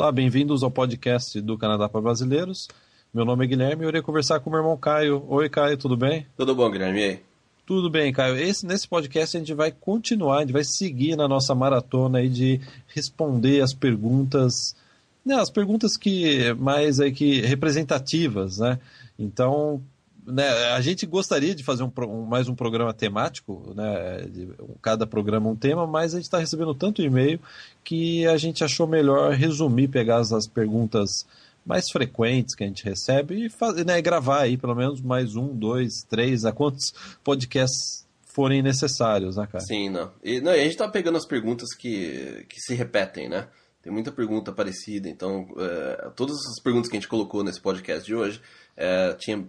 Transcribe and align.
Olá, 0.00 0.10
bem-vindos 0.10 0.62
ao 0.62 0.70
podcast 0.70 1.38
do 1.42 1.58
Canadá 1.58 1.86
para 1.86 2.00
Brasileiros. 2.00 2.68
Meu 3.12 3.22
nome 3.22 3.44
é 3.44 3.48
Guilherme 3.48 3.82
e 3.82 3.84
eu 3.84 3.90
irei 3.90 4.00
conversar 4.00 4.40
com 4.40 4.48
o 4.48 4.50
meu 4.50 4.60
irmão 4.62 4.74
Caio. 4.74 5.22
Oi, 5.28 5.46
Caio, 5.50 5.76
tudo 5.76 5.94
bem? 5.94 6.26
Tudo 6.38 6.54
bom, 6.54 6.70
Guilherme? 6.70 7.00
E 7.00 7.04
aí? 7.04 7.20
Tudo 7.66 7.90
bem, 7.90 8.10
Caio. 8.10 8.34
Esse, 8.38 8.64
nesse 8.64 8.88
podcast 8.88 9.36
a 9.36 9.40
gente 9.40 9.52
vai 9.52 9.70
continuar, 9.70 10.38
a 10.38 10.40
gente 10.40 10.54
vai 10.54 10.64
seguir 10.64 11.16
na 11.16 11.28
nossa 11.28 11.54
maratona 11.54 12.20
aí 12.20 12.30
de 12.30 12.62
responder 12.86 13.60
as 13.60 13.74
perguntas, 13.74 14.74
né, 15.22 15.34
as 15.34 15.50
perguntas 15.50 15.98
que 15.98 16.50
mais 16.54 16.98
aí 16.98 17.12
que 17.12 17.42
representativas, 17.42 18.56
né? 18.56 18.80
Então, 19.18 19.82
né, 20.30 20.48
a 20.72 20.80
gente 20.80 21.06
gostaria 21.06 21.54
de 21.54 21.62
fazer 21.62 21.82
um, 21.82 21.92
um, 22.06 22.24
mais 22.24 22.48
um 22.48 22.54
programa 22.54 22.92
temático, 22.92 23.72
né, 23.74 24.22
de, 24.30 24.48
cada 24.80 25.06
programa 25.06 25.48
um 25.48 25.56
tema, 25.56 25.86
mas 25.86 26.14
a 26.14 26.18
gente 26.18 26.26
está 26.26 26.38
recebendo 26.38 26.74
tanto 26.74 27.02
e-mail 27.02 27.40
que 27.84 28.26
a 28.26 28.36
gente 28.36 28.64
achou 28.64 28.86
melhor 28.86 29.32
resumir, 29.32 29.88
pegar 29.88 30.16
as, 30.16 30.32
as 30.32 30.46
perguntas 30.46 31.26
mais 31.64 31.90
frequentes 31.90 32.54
que 32.54 32.64
a 32.64 32.66
gente 32.66 32.84
recebe 32.84 33.46
e 33.46 33.84
né, 33.84 34.00
gravar 34.00 34.40
aí 34.40 34.56
pelo 34.56 34.74
menos 34.74 35.00
mais 35.00 35.36
um, 35.36 35.54
dois, 35.54 36.02
três, 36.08 36.44
a 36.44 36.52
quantos 36.52 36.92
podcasts 37.22 38.06
forem 38.24 38.62
necessários, 38.62 39.36
né, 39.36 39.46
cara? 39.46 39.64
Sim, 39.64 39.90
não. 39.90 40.12
E, 40.22 40.40
não, 40.40 40.52
e 40.54 40.60
a 40.60 40.64
gente 40.64 40.76
tá 40.76 40.88
pegando 40.88 41.18
as 41.18 41.26
perguntas 41.26 41.74
que, 41.74 42.46
que 42.48 42.60
se 42.60 42.74
repetem, 42.74 43.28
né? 43.28 43.48
Tem 43.82 43.92
muita 43.92 44.12
pergunta 44.12 44.52
parecida, 44.52 45.08
então 45.08 45.48
é, 45.58 46.10
todas 46.14 46.36
as 46.36 46.62
perguntas 46.62 46.90
que 46.90 46.96
a 46.96 47.00
gente 47.00 47.08
colocou 47.08 47.42
nesse 47.42 47.60
podcast 47.60 48.04
de 48.04 48.14
hoje 48.14 48.40
é, 48.76 49.14
tinha 49.14 49.48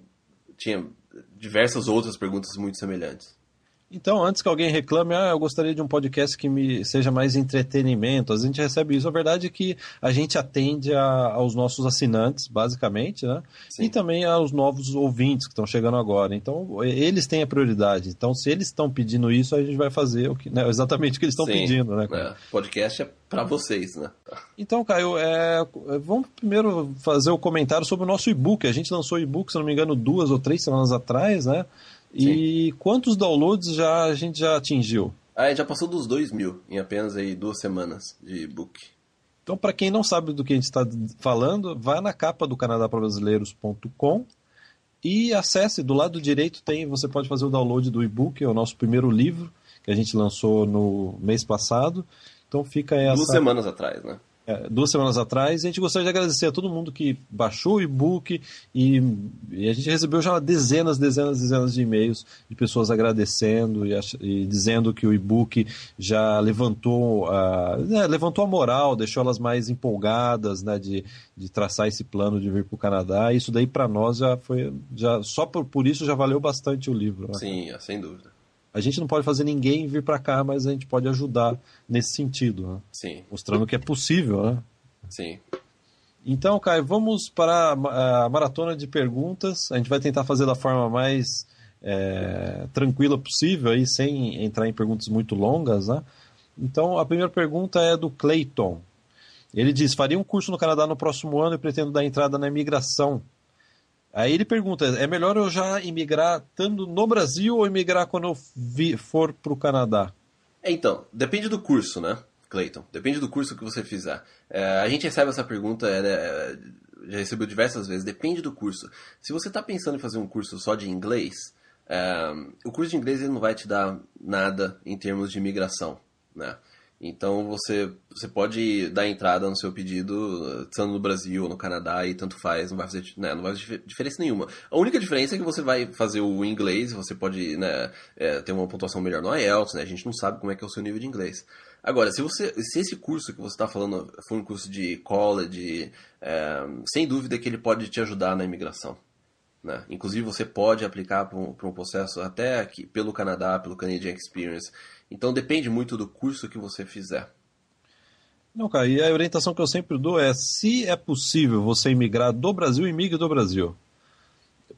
tinha 0.62 0.88
diversas 1.36 1.88
outras 1.88 2.16
perguntas 2.16 2.56
muito 2.56 2.78
semelhantes. 2.78 3.36
Então, 3.92 4.24
antes 4.24 4.42
que 4.42 4.48
alguém 4.48 4.72
reclame, 4.72 5.14
ah, 5.14 5.32
eu 5.32 5.40
gostaria 5.40 5.76
de 5.76 5.82
um 5.82 5.88
podcast 5.88 6.38
que 6.38 6.48
me 6.48 6.86
seja 6.86 7.12
mais 7.12 7.36
entretenimento, 7.36 8.32
a 8.32 8.38
gente 8.38 8.62
recebe 8.62 8.96
isso. 8.96 9.08
A 9.08 9.12
verdade 9.12 9.48
é 9.48 9.50
que 9.50 9.76
a 10.02 10.12
gente 10.12 10.38
atende 10.38 10.94
a, 10.94 11.34
aos 11.34 11.54
nossos 11.54 11.86
assinantes, 11.86 12.48
basicamente, 12.48 13.26
né? 13.26 13.44
Sim. 13.70 13.84
E 13.84 13.90
também 13.90 14.24
aos 14.24 14.54
novos 14.54 14.96
ouvintes 14.96 15.46
que 15.46 15.52
estão 15.52 15.66
chegando 15.66 15.98
agora. 15.98 16.34
Então, 16.34 16.82
eles 16.84 17.28
têm 17.28 17.44
a 17.44 17.48
prioridade. 17.48 18.10
Então, 18.10 18.34
se 18.34 18.50
eles 18.50 18.68
estão 18.68 18.90
pedindo 18.90 19.30
isso, 19.30 19.56
a 19.56 19.62
gente 19.62 19.76
vai 19.76 19.90
fazer 19.90 20.30
o 20.30 20.36
que, 20.36 20.50
né, 20.50 20.68
exatamente 20.70 21.18
o 21.18 21.20
que 21.20 21.26
eles 21.26 21.34
estão 21.34 21.46
pedindo, 21.46 21.94
né? 21.94 22.08
É, 22.10 22.34
podcast 22.50 23.02
é 23.02 23.10
para 23.28 23.44
vocês, 23.44 23.96
né? 23.96 24.10
Então, 24.58 24.86
Caio, 24.86 25.18
é, 25.18 25.66
vamos 26.02 26.28
primeiro 26.36 26.94
fazer 27.04 27.32
o 27.32 27.38
comentário 27.38 27.86
sobre 27.86 28.06
o 28.06 28.08
nosso 28.08 28.30
e-book. 28.30 28.68
A 28.68 28.72
gente 28.72 28.94
lançou 28.94 29.18
o 29.18 29.22
e-book, 29.22 29.52
se 29.52 29.58
não 29.58 29.66
me 29.66 29.74
engano, 29.74 29.96
duas 29.96 30.32
ou 30.32 30.40
três 30.40 30.64
semanas 30.64 30.92
atrás, 30.92 31.46
né? 31.46 31.66
E 32.14 32.74
quantos 32.80 33.16
downloads 33.16 33.74
já 33.74 34.04
a 34.04 34.16
gente 34.16 34.40
já 34.40 34.58
atingiu? 34.58 35.14
Ah, 35.36 35.54
já 35.54 35.64
passou 35.64 35.88
dos 35.88 36.06
2 36.08 36.32
mil 36.32 36.62
em 36.70 36.78
apenas 36.78 37.16
aí 37.16 37.36
duas 37.36 37.60
semanas 37.60 38.18
de 38.22 38.46
book. 38.48 38.80
Então, 39.44 39.58
para 39.58 39.74
quem 39.74 39.90
não 39.90 40.04
sabe 40.04 40.34
do 40.34 40.44
que 40.44 40.54
a 40.54 40.56
gente 40.56 40.66
está 40.66 40.86
falando, 41.20 41.76
vá 41.78 42.00
na 42.02 42.14
capa 42.14 42.46
do 42.46 42.56
canadaprobrasileiros.com 42.56 44.26
e 45.04 45.34
acesse. 45.34 45.82
Do 45.82 45.94
lado 45.94 46.22
direito 46.22 46.62
tem, 46.62 46.86
você 46.86 47.08
pode 47.08 47.28
fazer 47.28 47.46
o 47.46 47.50
download 47.50 47.90
do 47.90 48.04
e-book, 48.04 48.44
é 48.44 48.48
o 48.48 48.54
nosso 48.54 48.76
primeiro 48.76 49.10
livro 49.10 49.52
que 49.84 49.90
a 49.90 49.96
gente 49.96 50.16
lançou 50.16 50.66
no 50.66 51.18
mês 51.20 51.44
passado. 51.44 52.06
Então 52.48 52.64
fica 52.64 52.96
essa... 52.96 53.16
Duas 53.16 53.32
semanas 53.32 53.66
atrás, 53.66 54.04
né? 54.04 54.20
É, 54.46 54.68
duas 54.70 54.90
semanas 54.90 55.18
atrás. 55.20 55.64
E 55.64 55.68
a 55.68 55.70
gente 55.70 55.80
gostaria 55.80 56.04
de 56.04 56.10
agradecer 56.10 56.48
a 56.48 56.52
todo 56.52 56.70
mundo 56.70 56.92
que 56.92 57.16
baixou 57.30 57.76
o 57.76 57.82
e-book 57.82 58.42
e, 58.74 59.04
e, 59.52 59.70
a 59.70 59.74
gente 59.74 59.88
recebeu 59.88 60.20
já 60.20 60.40
dezenas, 60.40 60.98
dezenas, 60.98 61.40
dezenas 61.40 61.74
de 61.74 61.82
e-mails 61.82 62.26
de 62.50 62.56
pessoas 62.56 62.90
agradecendo 62.90 63.86
e, 63.86 63.94
e 64.20 64.46
dizendo 64.48 64.94
que 64.94 65.06
o 65.06 65.14
e-book 65.14 65.68
já 65.98 66.40
levantou 66.40 67.28
a, 67.28 67.78
né, 67.78 68.08
levantou 68.08 68.44
a 68.44 68.48
moral, 68.48 68.96
deixou 68.96 69.22
elas 69.22 69.38
mais 69.38 69.70
empolgadas 69.70 70.64
né, 70.64 70.80
de, 70.80 71.06
de 71.38 71.50
traçar 71.50 71.88
esse 71.88 72.04
plano 72.04 72.42
de 72.42 72.50
vir 72.50 72.66
para 72.66 72.76
o 72.76 72.80
Canadá. 72.80 73.32
Isso 73.32 73.52
daí 73.52 73.68
para 73.68 73.88
nós 73.88 74.18
já 74.18 74.38
foi, 74.38 74.74
já, 74.96 75.22
só 75.22 75.46
por, 75.46 75.66
por 75.66 75.86
isso 75.86 76.04
já 76.04 76.16
valeu 76.16 76.40
bastante 76.40 76.90
o 76.90 76.94
livro. 76.94 77.28
Né? 77.28 77.36
Sim, 77.36 77.72
sem 77.80 78.02
dúvida. 78.02 78.41
A 78.74 78.80
gente 78.80 79.00
não 79.00 79.08
pode 79.08 79.26
fazer 79.26 79.44
ninguém 79.44 79.88
vir 79.88 80.02
para 80.02 80.18
cá, 80.18 80.44
mas 80.44 80.66
a 80.66 80.72
gente 80.72 80.86
pode 80.86 81.08
ajudar 81.08 81.60
nesse 81.88 82.16
sentido, 82.16 82.68
né? 82.68 82.80
Sim. 82.92 83.24
Mostrando 83.30 83.68
que 83.68 83.76
é 83.76 83.80
possível, 83.80 84.44
né? 84.44 84.64
Sim. 85.10 85.40
Então, 86.26 86.60
Caio, 86.60 86.86
vamos 86.86 87.30
para 87.30 87.72
a 87.72 88.30
maratona 88.30 88.76
de 88.76 88.88
perguntas. 88.88 89.72
A 89.72 89.78
gente 89.78 89.90
vai 89.90 90.00
tentar 90.00 90.24
fazer 90.24 90.46
da 90.46 90.56
forma 90.56 90.90
mais 90.90 91.46
é, 91.82 92.68
tranquila 92.74 93.18
possível, 93.18 93.72
aí, 93.72 93.86
sem 93.88 94.44
entrar 94.44 94.68
em 94.68 94.74
perguntas 94.74 95.08
muito 95.08 95.36
longas, 95.36 95.88
né? 95.88 96.04
Então, 96.58 96.98
a 96.98 97.06
primeira 97.06 97.30
pergunta 97.30 97.82
é 97.82 97.98
do 97.98 98.10
Clayton. 98.10 98.80
Ele 99.54 99.74
diz: 99.74 99.94
Faria 99.94 100.18
um 100.18 100.24
curso 100.24 100.52
no 100.52 100.58
Canadá 100.58 100.86
no 100.86 100.96
próximo 100.96 101.42
ano 101.42 101.56
e 101.56 101.58
pretendo 101.58 101.92
dar 101.92 102.06
entrada 102.06 102.38
na 102.38 102.48
imigração. 102.48 103.22
Aí 104.14 104.34
ele 104.34 104.46
pergunta: 104.46 104.86
é 104.86 105.08
melhor 105.08 105.38
eu 105.38 105.50
já 105.50 105.82
imigrar 105.82 106.44
estando 106.50 106.86
no 106.86 107.08
Brasil 107.08 107.58
ou 107.58 107.68
imigrar 107.68 108.08
quando 108.08 108.28
eu 108.28 108.38
vi, 108.56 108.98
for 108.98 109.34
para 109.34 109.54
o 109.54 109.58
Canadá? 109.58 110.14
É, 110.62 110.72
então, 110.72 111.06
depende 111.12 111.48
do 111.50 111.60
curso, 111.60 112.00
né, 112.00 112.18
Clayton? 112.50 112.84
Depende 112.92 113.20
do 113.20 113.30
curso 113.30 113.56
que 113.56 113.64
você 113.64 113.84
fizer. 113.84 114.22
É, 114.50 114.80
a 114.80 114.90
gente 114.90 115.04
recebe 115.04 115.30
essa 115.30 115.44
pergunta, 115.44 115.90
é, 115.90 116.00
é, 116.00 116.58
já 117.08 117.18
recebeu 117.18 117.48
diversas 117.48 117.88
vezes, 117.88 118.04
depende 118.04 118.42
do 118.42 118.52
curso. 118.52 118.90
Se 119.22 119.34
você 119.34 119.48
está 119.48 119.64
pensando 119.64 119.96
em 119.96 120.00
fazer 120.00 120.20
um 120.20 120.28
curso 120.28 120.60
só 120.60 120.76
de 120.76 120.90
inglês, 120.90 121.34
é, 121.88 122.32
o 122.66 122.72
curso 122.72 122.92
de 122.92 122.98
inglês 122.98 123.22
ele 123.22 123.34
não 123.34 123.40
vai 123.40 123.56
te 123.56 123.68
dar 123.68 124.00
nada 124.20 124.80
em 124.86 124.98
termos 124.98 125.32
de 125.32 125.40
imigração, 125.40 126.00
né? 126.36 126.58
Então 127.04 127.48
você, 127.48 127.92
você 128.12 128.28
pode 128.28 128.88
dar 128.90 129.08
entrada 129.08 129.50
no 129.50 129.58
seu 129.58 129.72
pedido 129.72 130.68
estando 130.70 130.94
no 130.94 131.00
Brasil 131.00 131.44
ou 131.44 131.50
no 131.50 131.58
Canadá 131.58 132.06
e 132.06 132.14
tanto 132.14 132.40
faz, 132.40 132.70
não 132.70 132.78
vai 132.78 132.86
fazer, 132.86 133.04
né, 133.18 133.34
não 133.34 133.42
vai 133.42 133.56
fazer 133.56 133.84
diferença 133.88 134.18
nenhuma. 134.20 134.48
A 134.70 134.78
única 134.78 135.00
diferença 135.00 135.34
é 135.34 135.40
que 135.40 135.44
você 135.44 135.64
vai 135.64 135.92
fazer 135.92 136.22
o 136.22 136.46
inglês, 136.46 136.94
você 136.94 137.16
pode 137.16 137.58
né, 137.58 137.92
é, 138.16 138.40
ter 138.42 138.52
uma 138.52 138.68
pontuação 138.68 139.02
melhor 139.02 139.20
no 139.24 139.36
IELTS, 139.36 139.74
né, 139.74 139.82
a 139.82 139.86
gente 139.86 140.06
não 140.06 140.14
sabe 140.14 140.40
como 140.40 140.52
é 140.52 140.56
que 140.56 140.64
é 140.64 140.68
o 140.68 140.70
seu 140.70 140.84
nível 140.84 141.00
de 141.00 141.08
inglês. 141.08 141.44
Agora, 141.82 142.12
se, 142.12 142.22
você, 142.22 142.54
se 142.62 142.80
esse 142.80 142.96
curso 142.96 143.34
que 143.34 143.42
você 143.42 143.56
está 143.56 143.68
falando 143.68 144.14
for 144.28 144.38
um 144.38 144.44
curso 144.44 144.70
de 144.70 144.98
college, 144.98 145.92
é, 146.22 146.64
sem 146.94 147.08
dúvida 147.08 147.40
que 147.40 147.50
ele 147.50 147.58
pode 147.58 147.90
te 147.90 148.00
ajudar 148.00 148.36
na 148.36 148.44
imigração. 148.44 148.96
Né? 149.64 149.84
Inclusive, 149.90 150.26
você 150.26 150.44
pode 150.44 150.84
aplicar 150.84 151.26
para 151.26 151.38
um, 151.38 151.56
um, 151.64 151.72
processo 151.72 152.20
até 152.22 152.60
aqui, 152.60 152.86
pelo 152.86 153.14
Canadá, 153.14 153.60
pelo 153.60 153.76
Canadian 153.76 154.14
Experience. 154.14 154.72
Então, 155.12 155.34
depende 155.34 155.70
muito 155.70 155.98
do 155.98 156.08
curso 156.08 156.48
que 156.48 156.58
você 156.58 156.86
fizer. 156.86 157.30
Não, 158.56 158.70
cara, 158.70 158.88
e 158.88 159.02
a 159.02 159.12
orientação 159.12 159.54
que 159.54 159.62
eu 159.62 159.68
sempre 159.68 159.98
dou 159.98 160.20
é: 160.20 160.34
se 160.34 160.86
é 160.86 160.96
possível 160.96 161.62
você 161.62 161.90
imigrar 161.90 162.32
do 162.32 162.54
Brasil, 162.54 162.88
imigre 162.88 163.18
do 163.18 163.30
Brasil. 163.30 163.76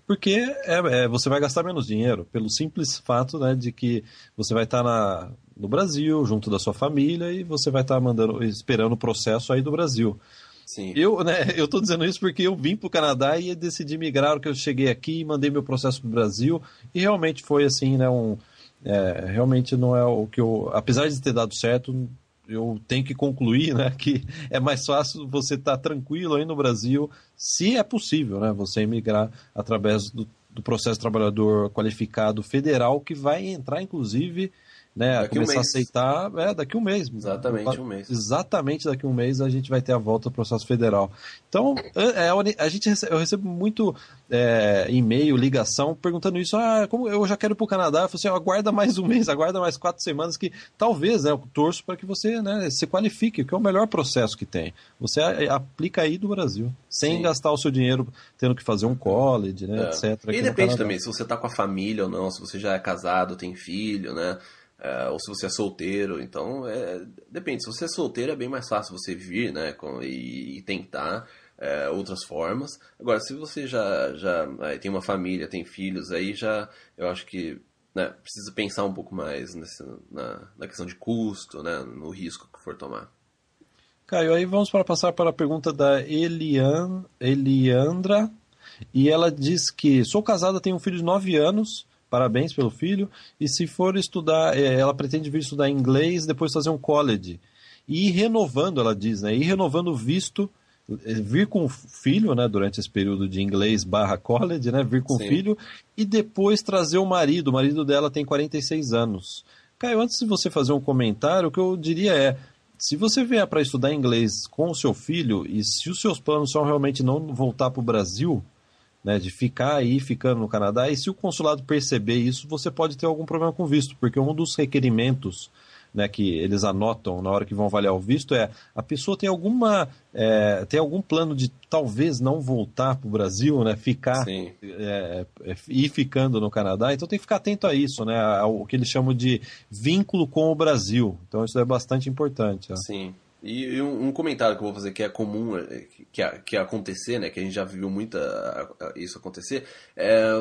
Porque 0.06 0.32
é, 0.32 1.04
é, 1.04 1.08
você 1.08 1.30
vai 1.30 1.40
gastar 1.40 1.64
menos 1.64 1.88
dinheiro, 1.88 2.28
pelo 2.32 2.50
simples 2.50 2.98
fato 2.98 3.40
né, 3.40 3.56
de 3.56 3.72
que 3.72 4.04
você 4.36 4.54
vai 4.54 4.66
estar 4.66 4.84
na, 4.84 5.32
no 5.56 5.68
Brasil, 5.68 6.26
junto 6.26 6.50
da 6.50 6.60
sua 6.60 6.74
família, 6.74 7.32
e 7.32 7.44
você 7.44 7.72
vai 7.72 7.84
estar 7.84 8.00
mandando, 8.02 8.44
esperando 8.44 8.94
o 8.94 8.98
processo 8.98 9.54
aí 9.54 9.62
do 9.62 9.72
Brasil. 9.72 10.20
Sim. 10.66 10.94
Eu, 10.96 11.24
né, 11.24 11.48
eu 11.56 11.68
tô 11.68 11.80
dizendo 11.80 12.04
isso 12.04 12.20
porque 12.20 12.44
eu 12.44 12.56
vim 12.56 12.76
para 12.76 12.88
o 12.88 12.90
Canadá 12.90 13.40
e 13.40 13.56
decidi 13.56 13.98
migrar, 13.98 14.40
que 14.40 14.48
eu 14.48 14.56
cheguei 14.56 14.90
aqui 14.90 15.20
e 15.20 15.26
mandei 15.26 15.50
meu 15.50 15.64
processo 15.64 16.02
para 16.02 16.08
o 16.08 16.12
Brasil, 16.12 16.62
e 16.94 17.00
realmente 17.00 17.42
foi 17.42 17.64
assim, 17.64 17.98
né, 17.98 18.10
um, 18.10 18.38
é, 18.86 19.26
realmente 19.28 19.76
não 19.76 19.96
é 19.96 20.04
o 20.04 20.28
que 20.28 20.42
eu, 20.42 20.70
apesar 20.74 21.08
de 21.08 21.22
ter 21.22 21.34
dado 21.34 21.56
certo, 21.56 22.08
eu 22.48 22.80
tenho 22.88 23.04
que 23.04 23.14
concluir, 23.14 23.74
né, 23.74 23.92
que 23.98 24.24
é 24.50 24.60
mais 24.60 24.86
fácil 24.86 25.28
você 25.28 25.56
estar 25.56 25.78
tá 25.78 25.84
tranquilo 25.90 26.36
aí 26.36 26.46
no 26.46 26.56
Brasil, 26.56 27.10
se 27.36 27.78
é 27.78 27.84
possível, 27.84 28.40
né, 28.40 28.52
você 28.52 28.82
emigrar 28.82 29.32
através 29.56 30.12
do, 30.12 30.28
do 30.50 30.62
processo 30.62 31.00
trabalhador 31.00 31.70
qualificado 31.72 32.44
federal, 32.44 33.00
que 33.00 33.16
vai 33.16 33.48
entrar, 33.48 33.82
inclusive, 33.82 34.52
né, 34.96 35.22
daqui 35.22 35.36
começar 35.36 35.56
um 35.56 35.58
a 35.58 35.62
aceitar 35.62 36.32
é, 36.38 36.54
daqui 36.54 36.78
um 36.78 36.82
mês. 36.82 37.10
Exatamente 37.14 37.82
um 37.82 37.86
mês. 37.86 38.10
Exatamente 38.10 38.86
daqui 38.86 39.06
um 39.08 39.14
mês 39.14 39.42
a 39.42 39.50
gente 39.50 39.70
vai 39.70 39.82
ter 39.82 39.94
a 39.94 39.98
volta 39.98 40.30
do 40.30 40.34
processo 40.34 40.68
federal. 40.68 41.12
Então, 41.50 41.74
é, 41.96 42.28
é 42.28 42.56
a 42.60 42.70
gente 42.70 42.90
recebe, 42.90 43.14
eu 43.14 43.18
recebo 43.18 43.48
muito 43.48 43.96
é, 44.30 44.86
e-mail, 44.90 45.36
ligação, 45.36 45.96
perguntando 45.96 46.38
isso. 46.38 46.56
Ah, 46.56 46.88
como 46.88 47.10
eu 47.10 47.26
já 47.26 47.36
quero 47.36 47.54
ir 47.54 47.56
para 47.56 47.64
o 47.64 47.68
Canadá. 47.68 48.04
Eu 48.04 48.10
falo 48.10 48.16
assim, 48.16 48.28
aguarda 48.28 48.72
mais 48.72 49.00
um 49.00 49.06
mês, 49.08 49.30
aguarda 49.30 49.60
mais 49.60 49.78
quatro 49.78 50.04
semanas, 50.04 50.38
que 50.38 50.52
talvez, 50.78 51.24
né, 51.24 51.32
eu 51.32 51.42
torço 51.54 51.84
para 51.84 51.98
que 51.98 52.06
você 52.06 52.40
né, 52.42 52.70
se 52.70 52.86
qualifique, 52.86 53.44
que 53.44 53.54
é 53.54 53.58
o 53.58 53.62
melhor 53.62 53.88
processo 53.88 54.38
que 54.38 54.46
tem. 54.46 54.74
Você 55.00 55.22
aplica 55.50 56.04
aí 56.04 56.20
do 56.20 56.28
Brasil, 56.28 56.72
sem 56.88 57.18
Sim. 57.18 57.22
gastar 57.24 57.52
o 57.52 57.58
seu 57.58 57.72
dinheiro 57.72 58.08
tendo 58.38 58.54
que 58.54 58.64
fazer 58.64 58.86
um 58.86 58.96
college, 58.96 59.66
né, 59.66 59.86
é. 59.86 59.90
etc. 59.90 60.30
E 60.30 60.42
depende 60.42 60.78
também 60.78 61.00
se 61.00 61.08
você 61.08 61.24
está 61.24 61.36
com 61.36 61.48
a 61.48 61.50
família 61.50 62.04
ou 62.04 62.10
não, 62.10 62.30
se 62.30 62.40
você 62.40 62.60
já 62.60 62.74
é 62.74 62.80
casado, 62.80 63.36
tem 63.36 63.56
filho, 63.56 64.14
né? 64.14 64.38
É, 64.84 65.08
ou 65.08 65.18
se 65.18 65.30
você 65.30 65.46
é 65.46 65.50
solteiro, 65.50 66.22
então 66.22 66.68
é, 66.68 67.06
depende. 67.32 67.64
Se 67.64 67.72
você 67.72 67.86
é 67.86 67.88
solteiro 67.88 68.34
é 68.34 68.36
bem 68.36 68.50
mais 68.50 68.68
fácil 68.68 68.98
você 68.98 69.16
vir, 69.16 69.54
né, 69.54 69.72
com, 69.72 70.04
e, 70.04 70.58
e 70.58 70.62
tentar 70.62 71.26
é, 71.58 71.90
outras 71.90 72.26
formas. 72.26 72.72
Agora, 73.00 73.22
se 73.22 73.34
você 73.34 73.66
já 73.66 74.14
já 74.16 74.46
tem 74.82 74.92
uma 74.92 75.02
família, 75.02 75.48
tem 75.48 75.64
filhos, 75.64 76.12
aí 76.12 76.34
já 76.34 76.70
eu 76.98 77.08
acho 77.08 77.26
que 77.26 77.62
né, 77.96 78.14
precisa 78.22 78.52
pensar 78.52 78.84
um 78.84 78.94
pouco 78.94 79.16
mais 79.16 79.56
nessa, 79.56 80.00
na, 80.12 80.52
na 80.58 80.68
questão 80.68 80.86
de 80.86 80.96
custo, 80.96 81.64
né, 81.64 81.80
no 81.80 82.10
risco 82.10 82.50
que 82.52 82.62
for 82.62 82.76
tomar. 82.76 83.10
Caio, 84.06 84.34
aí 84.34 84.46
vamos 84.46 84.70
para 84.70 84.84
passar 84.84 85.14
para 85.14 85.30
a 85.30 85.34
pergunta 85.34 85.72
da 85.72 86.02
Elian, 86.02 87.06
Eliandra. 87.22 88.30
E 88.94 89.10
ela 89.10 89.32
diz 89.32 89.72
que 89.72 90.04
sou 90.04 90.22
casada, 90.22 90.60
tenho 90.60 90.76
um 90.76 90.80
filho 90.80 90.98
de 90.98 91.04
9 91.04 91.38
anos, 91.38 91.86
parabéns 92.14 92.54
pelo 92.54 92.70
filho. 92.70 93.10
E 93.40 93.50
se 93.50 93.66
for 93.66 93.98
estudar, 93.98 94.56
é, 94.56 94.80
ela 94.80 94.94
pretende 94.94 95.32
vir 95.32 95.40
estudar 95.40 95.68
inglês, 95.68 96.28
depois 96.28 96.54
fazer 96.54 96.70
um 96.70 96.78
college. 96.78 97.40
E 97.88 98.08
ir 98.08 98.12
renovando, 98.12 98.80
ela 98.80 98.96
diz, 98.96 99.24
né? 99.24 99.36
Ir 99.36 99.42
renovando 99.42 99.88
o 99.88 99.96
visto 99.96 100.48
é, 101.06 101.16
vir 101.16 101.48
com 101.48 101.66
o 101.66 101.70
filho, 101.70 102.36
né, 102.36 102.48
durante 102.48 102.80
esse 102.80 102.88
período 102.88 103.28
de 103.28 103.42
inglês 103.42 103.84
barra 103.84 104.16
college, 104.16 104.72
né, 104.72 104.84
vir 104.84 105.02
com 105.02 105.16
o 105.16 105.18
filho 105.18 105.58
e 105.98 106.06
depois 106.06 106.62
trazer 106.62 107.00
o 107.00 107.06
marido. 107.06 107.48
O 107.48 107.54
marido 107.54 107.84
dela 107.84 108.12
tem 108.12 108.24
46 108.24 108.94
anos. 108.94 109.44
Caio, 109.80 110.00
antes 110.00 110.20
de 110.20 110.28
você 110.28 110.52
fazer 110.52 110.72
um 110.72 110.80
comentário, 110.80 111.50
o 111.50 111.52
que 111.52 111.60
eu 111.60 111.76
diria 111.76 112.14
é, 112.14 112.38
se 112.78 112.96
você 112.96 113.24
vier 113.24 113.48
para 113.48 113.62
estudar 113.62 113.92
inglês 113.92 114.46
com 114.46 114.70
o 114.70 114.76
seu 114.76 114.94
filho 114.94 115.48
e 115.50 115.64
se 115.64 115.90
os 115.90 116.00
seus 116.00 116.20
planos 116.20 116.52
são 116.52 116.64
realmente 116.64 117.02
não 117.02 117.34
voltar 117.34 117.72
para 117.72 117.80
o 117.80 117.84
Brasil, 117.84 118.44
né, 119.04 119.20
de 119.20 119.30
ficar 119.30 119.76
aí, 119.76 120.00
ficando 120.00 120.40
no 120.40 120.48
Canadá, 120.48 120.90
e 120.90 120.96
se 120.96 121.10
o 121.10 121.14
consulado 121.14 121.64
perceber 121.64 122.16
isso, 122.16 122.48
você 122.48 122.72
pode 122.72 122.98
ter 122.98 123.06
algum 123.06 123.26
problema 123.26 123.52
com 123.52 123.66
visto, 123.66 123.96
porque 124.00 124.20
um 124.20 124.34
dos 124.34 124.56
requerimentos 124.56 125.52
né, 125.94 126.08
que 126.08 126.38
eles 126.40 126.64
anotam 126.64 127.22
na 127.22 127.30
hora 127.30 127.46
que 127.46 127.54
vão 127.54 127.68
avaliar 127.68 127.94
o 127.94 128.00
visto 128.00 128.34
é 128.34 128.50
a 128.76 128.82
pessoa 128.82 129.16
tem 129.16 129.30
alguma 129.30 129.88
é, 130.14 130.66
tem 130.66 130.80
algum 130.80 131.02
plano 131.02 131.36
de 131.36 131.50
talvez 131.70 132.20
não 132.20 132.42
voltar 132.42 132.96
para 132.96 133.08
o 133.08 133.12
Brasil, 133.12 133.64
né, 133.64 133.76
ficar 133.76 134.26
é, 134.28 135.26
é, 135.44 135.56
ir 135.68 135.90
ficando 135.90 136.42
no 136.42 136.50
Canadá, 136.50 136.94
então 136.94 137.08
tem 137.08 137.20
que 137.20 137.24
ficar 137.24 137.36
atento 137.36 137.68
a 137.68 137.76
isso, 137.76 138.04
né, 138.06 138.20
ao 138.20 138.66
que 138.66 138.76
eles 138.76 138.88
chamam 138.88 139.14
de 139.14 139.42
vínculo 139.70 140.28
com 140.28 140.52
o 140.52 140.56
Brasil. 140.56 141.18
Então 141.28 141.46
isso 141.46 141.60
é 141.60 141.66
bastante 141.66 142.10
importante. 142.10 142.72
Né? 142.72 142.78
Sim. 142.78 143.16
E, 143.44 143.82
um, 143.82 144.12
comentário 144.14 144.56
que 144.56 144.64
eu 144.64 144.68
vou 144.68 144.74
fazer 144.74 144.94
que 144.94 145.04
é 145.04 145.10
comum 145.10 145.58
é, 145.58 145.82
que, 146.12 146.24
que 146.46 146.58
acontecer, 146.58 147.20
né, 147.20 147.30
que 147.30 147.40
a 147.40 147.44
gente 147.44 147.54
já 147.54 147.66
viu 147.66 147.90
muito 147.90 148.18
isso 148.96 149.18
acontecer, 149.18 149.66
é 149.96 150.32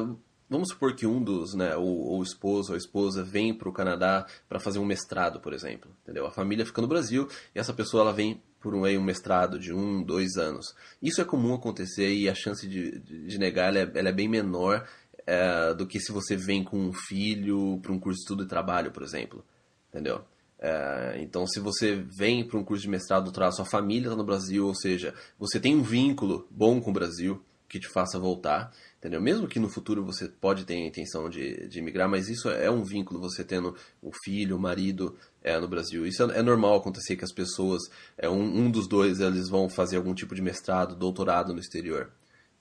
Vamos 0.53 0.69
supor 0.69 0.95
que 0.95 1.07
um 1.07 1.25
dos, 1.25 1.55
né, 1.55 1.75
o, 1.77 2.19
o 2.19 2.23
esposo 2.23 2.73
ou 2.73 2.75
a 2.75 2.79
esposa 2.79 3.25
vem 3.25 3.55
para 3.55 3.71
o 3.71 3.73
Canadá 3.73 4.27
para 4.47 4.61
fazer 4.61 4.79
um 4.79 4.85
mestrado, 4.85 5.41
por 5.41 5.55
exemplo, 5.55 5.91
entendeu? 6.03 6.27
A 6.27 6.31
família 6.31 6.67
fica 6.67 6.83
no 6.83 6.87
Brasil 6.87 7.27
e 7.55 7.59
essa 7.59 7.73
pessoa 7.73 8.03
ela 8.03 8.13
vem 8.13 8.43
por 8.61 8.75
um, 8.75 8.87
um 8.87 9.03
mestrado 9.03 9.59
de 9.59 9.73
um, 9.73 10.03
dois 10.03 10.37
anos. 10.37 10.75
Isso 11.01 11.23
é 11.23 11.25
comum 11.25 11.55
acontecer 11.55 12.13
e 12.13 12.29
a 12.29 12.35
chance 12.35 12.69
de, 12.69 12.99
de, 12.99 13.29
de 13.29 13.39
negar 13.39 13.75
ela 13.75 13.79
é, 13.79 13.99
ela 13.99 14.11
é, 14.11 14.13
bem 14.13 14.29
menor 14.29 14.87
é, 15.27 15.73
do 15.73 15.87
que 15.87 15.99
se 15.99 16.13
você 16.13 16.37
vem 16.37 16.63
com 16.63 16.77
um 16.77 16.93
filho 16.93 17.81
para 17.81 17.91
um 17.91 17.99
curso 17.99 18.19
de 18.19 18.25
estudo 18.25 18.45
e 18.45 18.47
trabalho, 18.47 18.91
por 18.91 19.03
exemplo, 19.03 19.43
entendeu? 19.89 20.23
É, 20.65 21.19
então, 21.21 21.45
se 21.47 21.59
você 21.59 21.97
vem 21.97 22.47
para 22.47 22.59
um 22.59 22.65
curso 22.65 22.85
de 22.85 22.89
mestrado, 22.89 23.25
doutorado, 23.25 23.57
sua 23.57 23.65
família 23.65 24.07
está 24.07 24.17
no 24.17 24.25
Brasil, 24.25 24.67
ou 24.67 24.75
seja, 24.75 25.13
você 25.39 25.59
tem 25.59 25.75
um 25.75 25.83
vínculo 25.83 26.47
bom 26.51 26.81
com 26.81 26.91
o 26.91 26.95
Brasil 26.95 27.43
que 27.69 27.81
te 27.81 27.89
faça 27.89 28.19
voltar 28.19 28.73
entendeu? 29.03 29.21
Mesmo 29.21 29.49
que 29.49 29.59
no 29.59 29.69
futuro 29.69 30.05
você 30.05 30.29
pode 30.29 30.65
ter 30.65 30.75
a 30.75 30.87
intenção 30.87 31.29
de, 31.29 31.67
de 31.67 31.83
migrar, 31.83 32.09
mas 32.09 32.29
isso 32.29 32.49
é 32.49 32.71
um 32.71 32.85
vínculo, 32.85 33.21
você 33.21 33.43
tendo 33.43 33.75
um 34.01 34.13
filho, 34.25 34.57
um 34.57 34.61
marido 34.61 35.19
é, 35.43 35.59
no 35.59 35.67
Brasil. 35.67 36.07
Isso 36.07 36.23
é, 36.31 36.39
é 36.39 36.43
normal 36.43 36.77
acontecer 36.77 37.17
que 37.17 37.25
as 37.25 37.33
pessoas, 37.33 37.83
é, 38.17 38.31
um, 38.31 38.41
um 38.41 38.71
dos 38.71 38.87
dois, 38.87 39.19
eles 39.19 39.49
vão 39.49 39.69
fazer 39.69 39.97
algum 39.97 40.15
tipo 40.15 40.37
de 40.37 40.41
mestrado, 40.41 40.95
doutorado 40.95 41.53
no 41.53 41.59
exterior. 41.59 42.13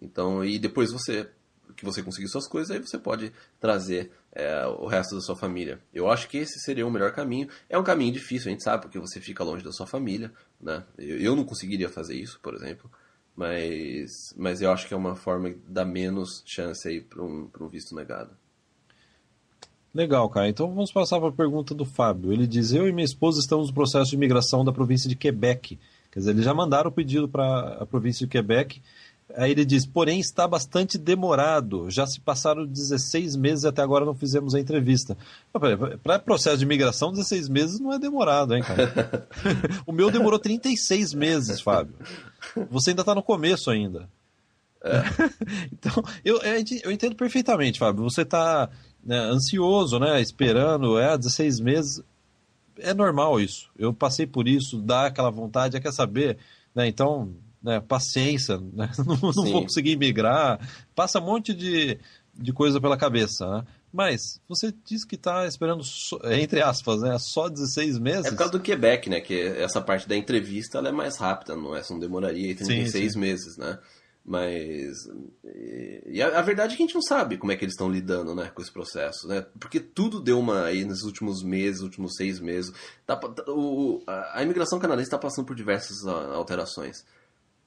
Então, 0.01 0.43
e 0.43 0.57
depois 0.57 0.91
você 0.91 1.29
que 1.75 1.85
você 1.85 2.01
conseguir 2.03 2.27
suas 2.27 2.47
coisas, 2.47 2.71
aí 2.71 2.79
você 2.79 2.97
pode 2.97 3.31
trazer 3.59 4.11
é, 4.31 4.65
o 4.65 4.85
resto 4.85 5.15
da 5.15 5.21
sua 5.21 5.35
família. 5.35 5.79
Eu 5.93 6.09
acho 6.09 6.27
que 6.27 6.37
esse 6.37 6.59
seria 6.59 6.85
o 6.85 6.91
melhor 6.91 7.11
caminho. 7.11 7.47
É 7.69 7.77
um 7.77 7.83
caminho 7.83 8.13
difícil, 8.13 8.49
a 8.49 8.51
gente 8.51 8.63
sabe, 8.63 8.83
porque 8.83 8.99
você 8.99 9.19
fica 9.19 9.43
longe 9.43 9.63
da 9.63 9.71
sua 9.71 9.87
família, 9.87 10.31
né? 10.59 10.83
Eu, 10.97 11.17
eu 11.19 11.35
não 11.35 11.43
conseguiria 11.43 11.89
fazer 11.89 12.15
isso, 12.15 12.39
por 12.41 12.53
exemplo. 12.53 12.89
Mas, 13.35 14.33
mas 14.37 14.61
eu 14.61 14.71
acho 14.71 14.87
que 14.87 14.93
é 14.93 14.97
uma 14.97 15.15
forma 15.15 15.49
que 15.51 15.59
dá 15.67 15.85
menos 15.85 16.43
chance 16.45 16.87
aí 16.87 17.01
para 17.01 17.23
um, 17.23 17.49
um 17.59 17.67
visto 17.67 17.95
negado. 17.95 18.35
Legal, 19.93 20.29
cara. 20.29 20.47
Então 20.47 20.73
vamos 20.73 20.91
passar 20.91 21.19
para 21.19 21.29
a 21.29 21.33
pergunta 21.33 21.75
do 21.75 21.85
Fábio. 21.85 22.31
Ele 22.31 22.47
diz: 22.47 22.71
Eu 22.71 22.87
e 22.87 22.93
minha 22.93 23.05
esposa 23.05 23.39
estamos 23.39 23.67
no 23.67 23.73
processo 23.73 24.09
de 24.09 24.15
imigração 24.15 24.63
da 24.63 24.71
província 24.71 25.09
de 25.09 25.15
Quebec. 25.15 25.77
Quer 26.11 26.19
dizer, 26.19 26.31
eles 26.31 26.45
já 26.45 26.53
mandaram 26.53 26.89
o 26.89 26.93
pedido 26.93 27.27
para 27.27 27.77
a 27.79 27.85
província 27.85 28.25
de 28.25 28.31
Quebec. 28.31 28.81
Aí 29.35 29.51
ele 29.51 29.65
diz: 29.65 29.85
porém 29.85 30.19
está 30.19 30.47
bastante 30.47 30.97
demorado. 30.97 31.89
Já 31.89 32.05
se 32.05 32.19
passaram 32.19 32.65
16 32.65 33.35
meses 33.35 33.63
e 33.63 33.67
até 33.67 33.81
agora 33.81 34.05
não 34.05 34.15
fizemos 34.15 34.55
a 34.55 34.59
entrevista. 34.59 35.17
Para 36.03 36.19
processo 36.19 36.57
de 36.57 36.65
imigração, 36.65 37.11
16 37.11 37.49
meses 37.49 37.79
não 37.79 37.93
é 37.93 37.99
demorado, 37.99 38.55
hein, 38.55 38.63
cara? 38.63 39.27
o 39.85 39.91
meu 39.91 40.11
demorou 40.11 40.39
36 40.39 41.13
meses, 41.13 41.61
Fábio. 41.61 41.95
Você 42.69 42.91
ainda 42.91 43.01
está 43.01 43.15
no 43.15 43.23
começo 43.23 43.69
ainda. 43.69 44.09
É. 44.83 45.03
então, 45.71 46.03
eu, 46.25 46.39
eu 46.83 46.91
entendo 46.91 47.15
perfeitamente, 47.15 47.79
Fábio. 47.79 48.03
Você 48.03 48.23
está 48.23 48.69
né, 49.03 49.17
ansioso, 49.17 49.99
né, 49.99 50.21
esperando, 50.21 50.99
é, 50.99 51.17
16 51.17 51.59
meses. 51.59 52.03
É 52.77 52.93
normal 52.93 53.39
isso. 53.39 53.69
Eu 53.77 53.93
passei 53.93 54.25
por 54.25 54.47
isso, 54.47 54.81
dá 54.81 55.05
aquela 55.05 55.29
vontade, 55.29 55.77
é 55.77 55.79
quer 55.79 55.93
saber, 55.93 56.37
né, 56.73 56.87
então, 56.87 57.33
né, 57.61 57.79
paciência, 57.79 58.57
né, 58.57 58.89
não, 59.05 59.15
não 59.15 59.51
vou 59.51 59.63
conseguir 59.63 59.95
migrar. 59.95 60.59
Passa 60.95 61.19
um 61.19 61.25
monte 61.25 61.53
de, 61.53 61.99
de 62.33 62.53
coisa 62.53 62.79
pela 62.79 62.97
cabeça, 62.97 63.47
né? 63.47 63.63
Mas 63.93 64.39
você 64.47 64.73
disse 64.85 65.05
que 65.05 65.15
está 65.15 65.45
esperando, 65.45 65.83
entre 66.31 66.61
aspas, 66.61 67.01
né, 67.01 67.17
só 67.19 67.49
16 67.49 67.99
meses. 67.99 68.25
É 68.25 68.29
por 68.29 68.37
causa 68.37 68.53
do 68.53 68.61
Quebec, 68.61 69.09
né? 69.09 69.19
Que 69.19 69.41
essa 69.41 69.81
parte 69.81 70.07
da 70.07 70.15
entrevista 70.15 70.79
é 70.79 70.91
mais 70.91 71.17
rápida, 71.17 71.55
não 71.57 71.75
é? 71.75 71.81
Não 71.89 71.99
demoraria 71.99 72.55
36 72.55 72.91
sim, 72.91 73.09
sim. 73.09 73.19
meses, 73.19 73.57
né? 73.57 73.77
Mas. 74.23 75.09
E 76.05 76.21
a, 76.21 76.39
a, 76.39 76.41
verdade 76.41 76.73
é 76.73 76.77
que 76.77 76.83
a 76.83 76.85
gente 76.85 76.95
não 76.95 77.01
sabe 77.01 77.37
como 77.37 77.51
é 77.51 77.57
que 77.57 77.65
eles 77.65 77.73
estão 77.73 77.89
lidando 77.89 78.35
né, 78.35 78.51
com 78.53 78.61
esse 78.61 78.71
processo, 78.71 79.27
né? 79.27 79.45
Porque 79.59 79.79
tudo 79.79 80.21
deu 80.21 80.39
uma. 80.39 80.65
aí 80.65 80.85
nesses 80.85 81.03
últimos 81.03 81.43
meses, 81.43 81.81
últimos 81.81 82.15
seis 82.15 82.39
meses. 82.39 82.71
Tá, 83.05 83.17
tá 83.17 83.43
o, 83.47 84.01
a, 84.05 84.39
a 84.39 84.43
imigração 84.43 84.79
canadense 84.79 85.07
está 85.07 85.17
passando 85.17 85.45
por 85.45 85.55
diversas 85.55 86.05
alterações. 86.05 87.03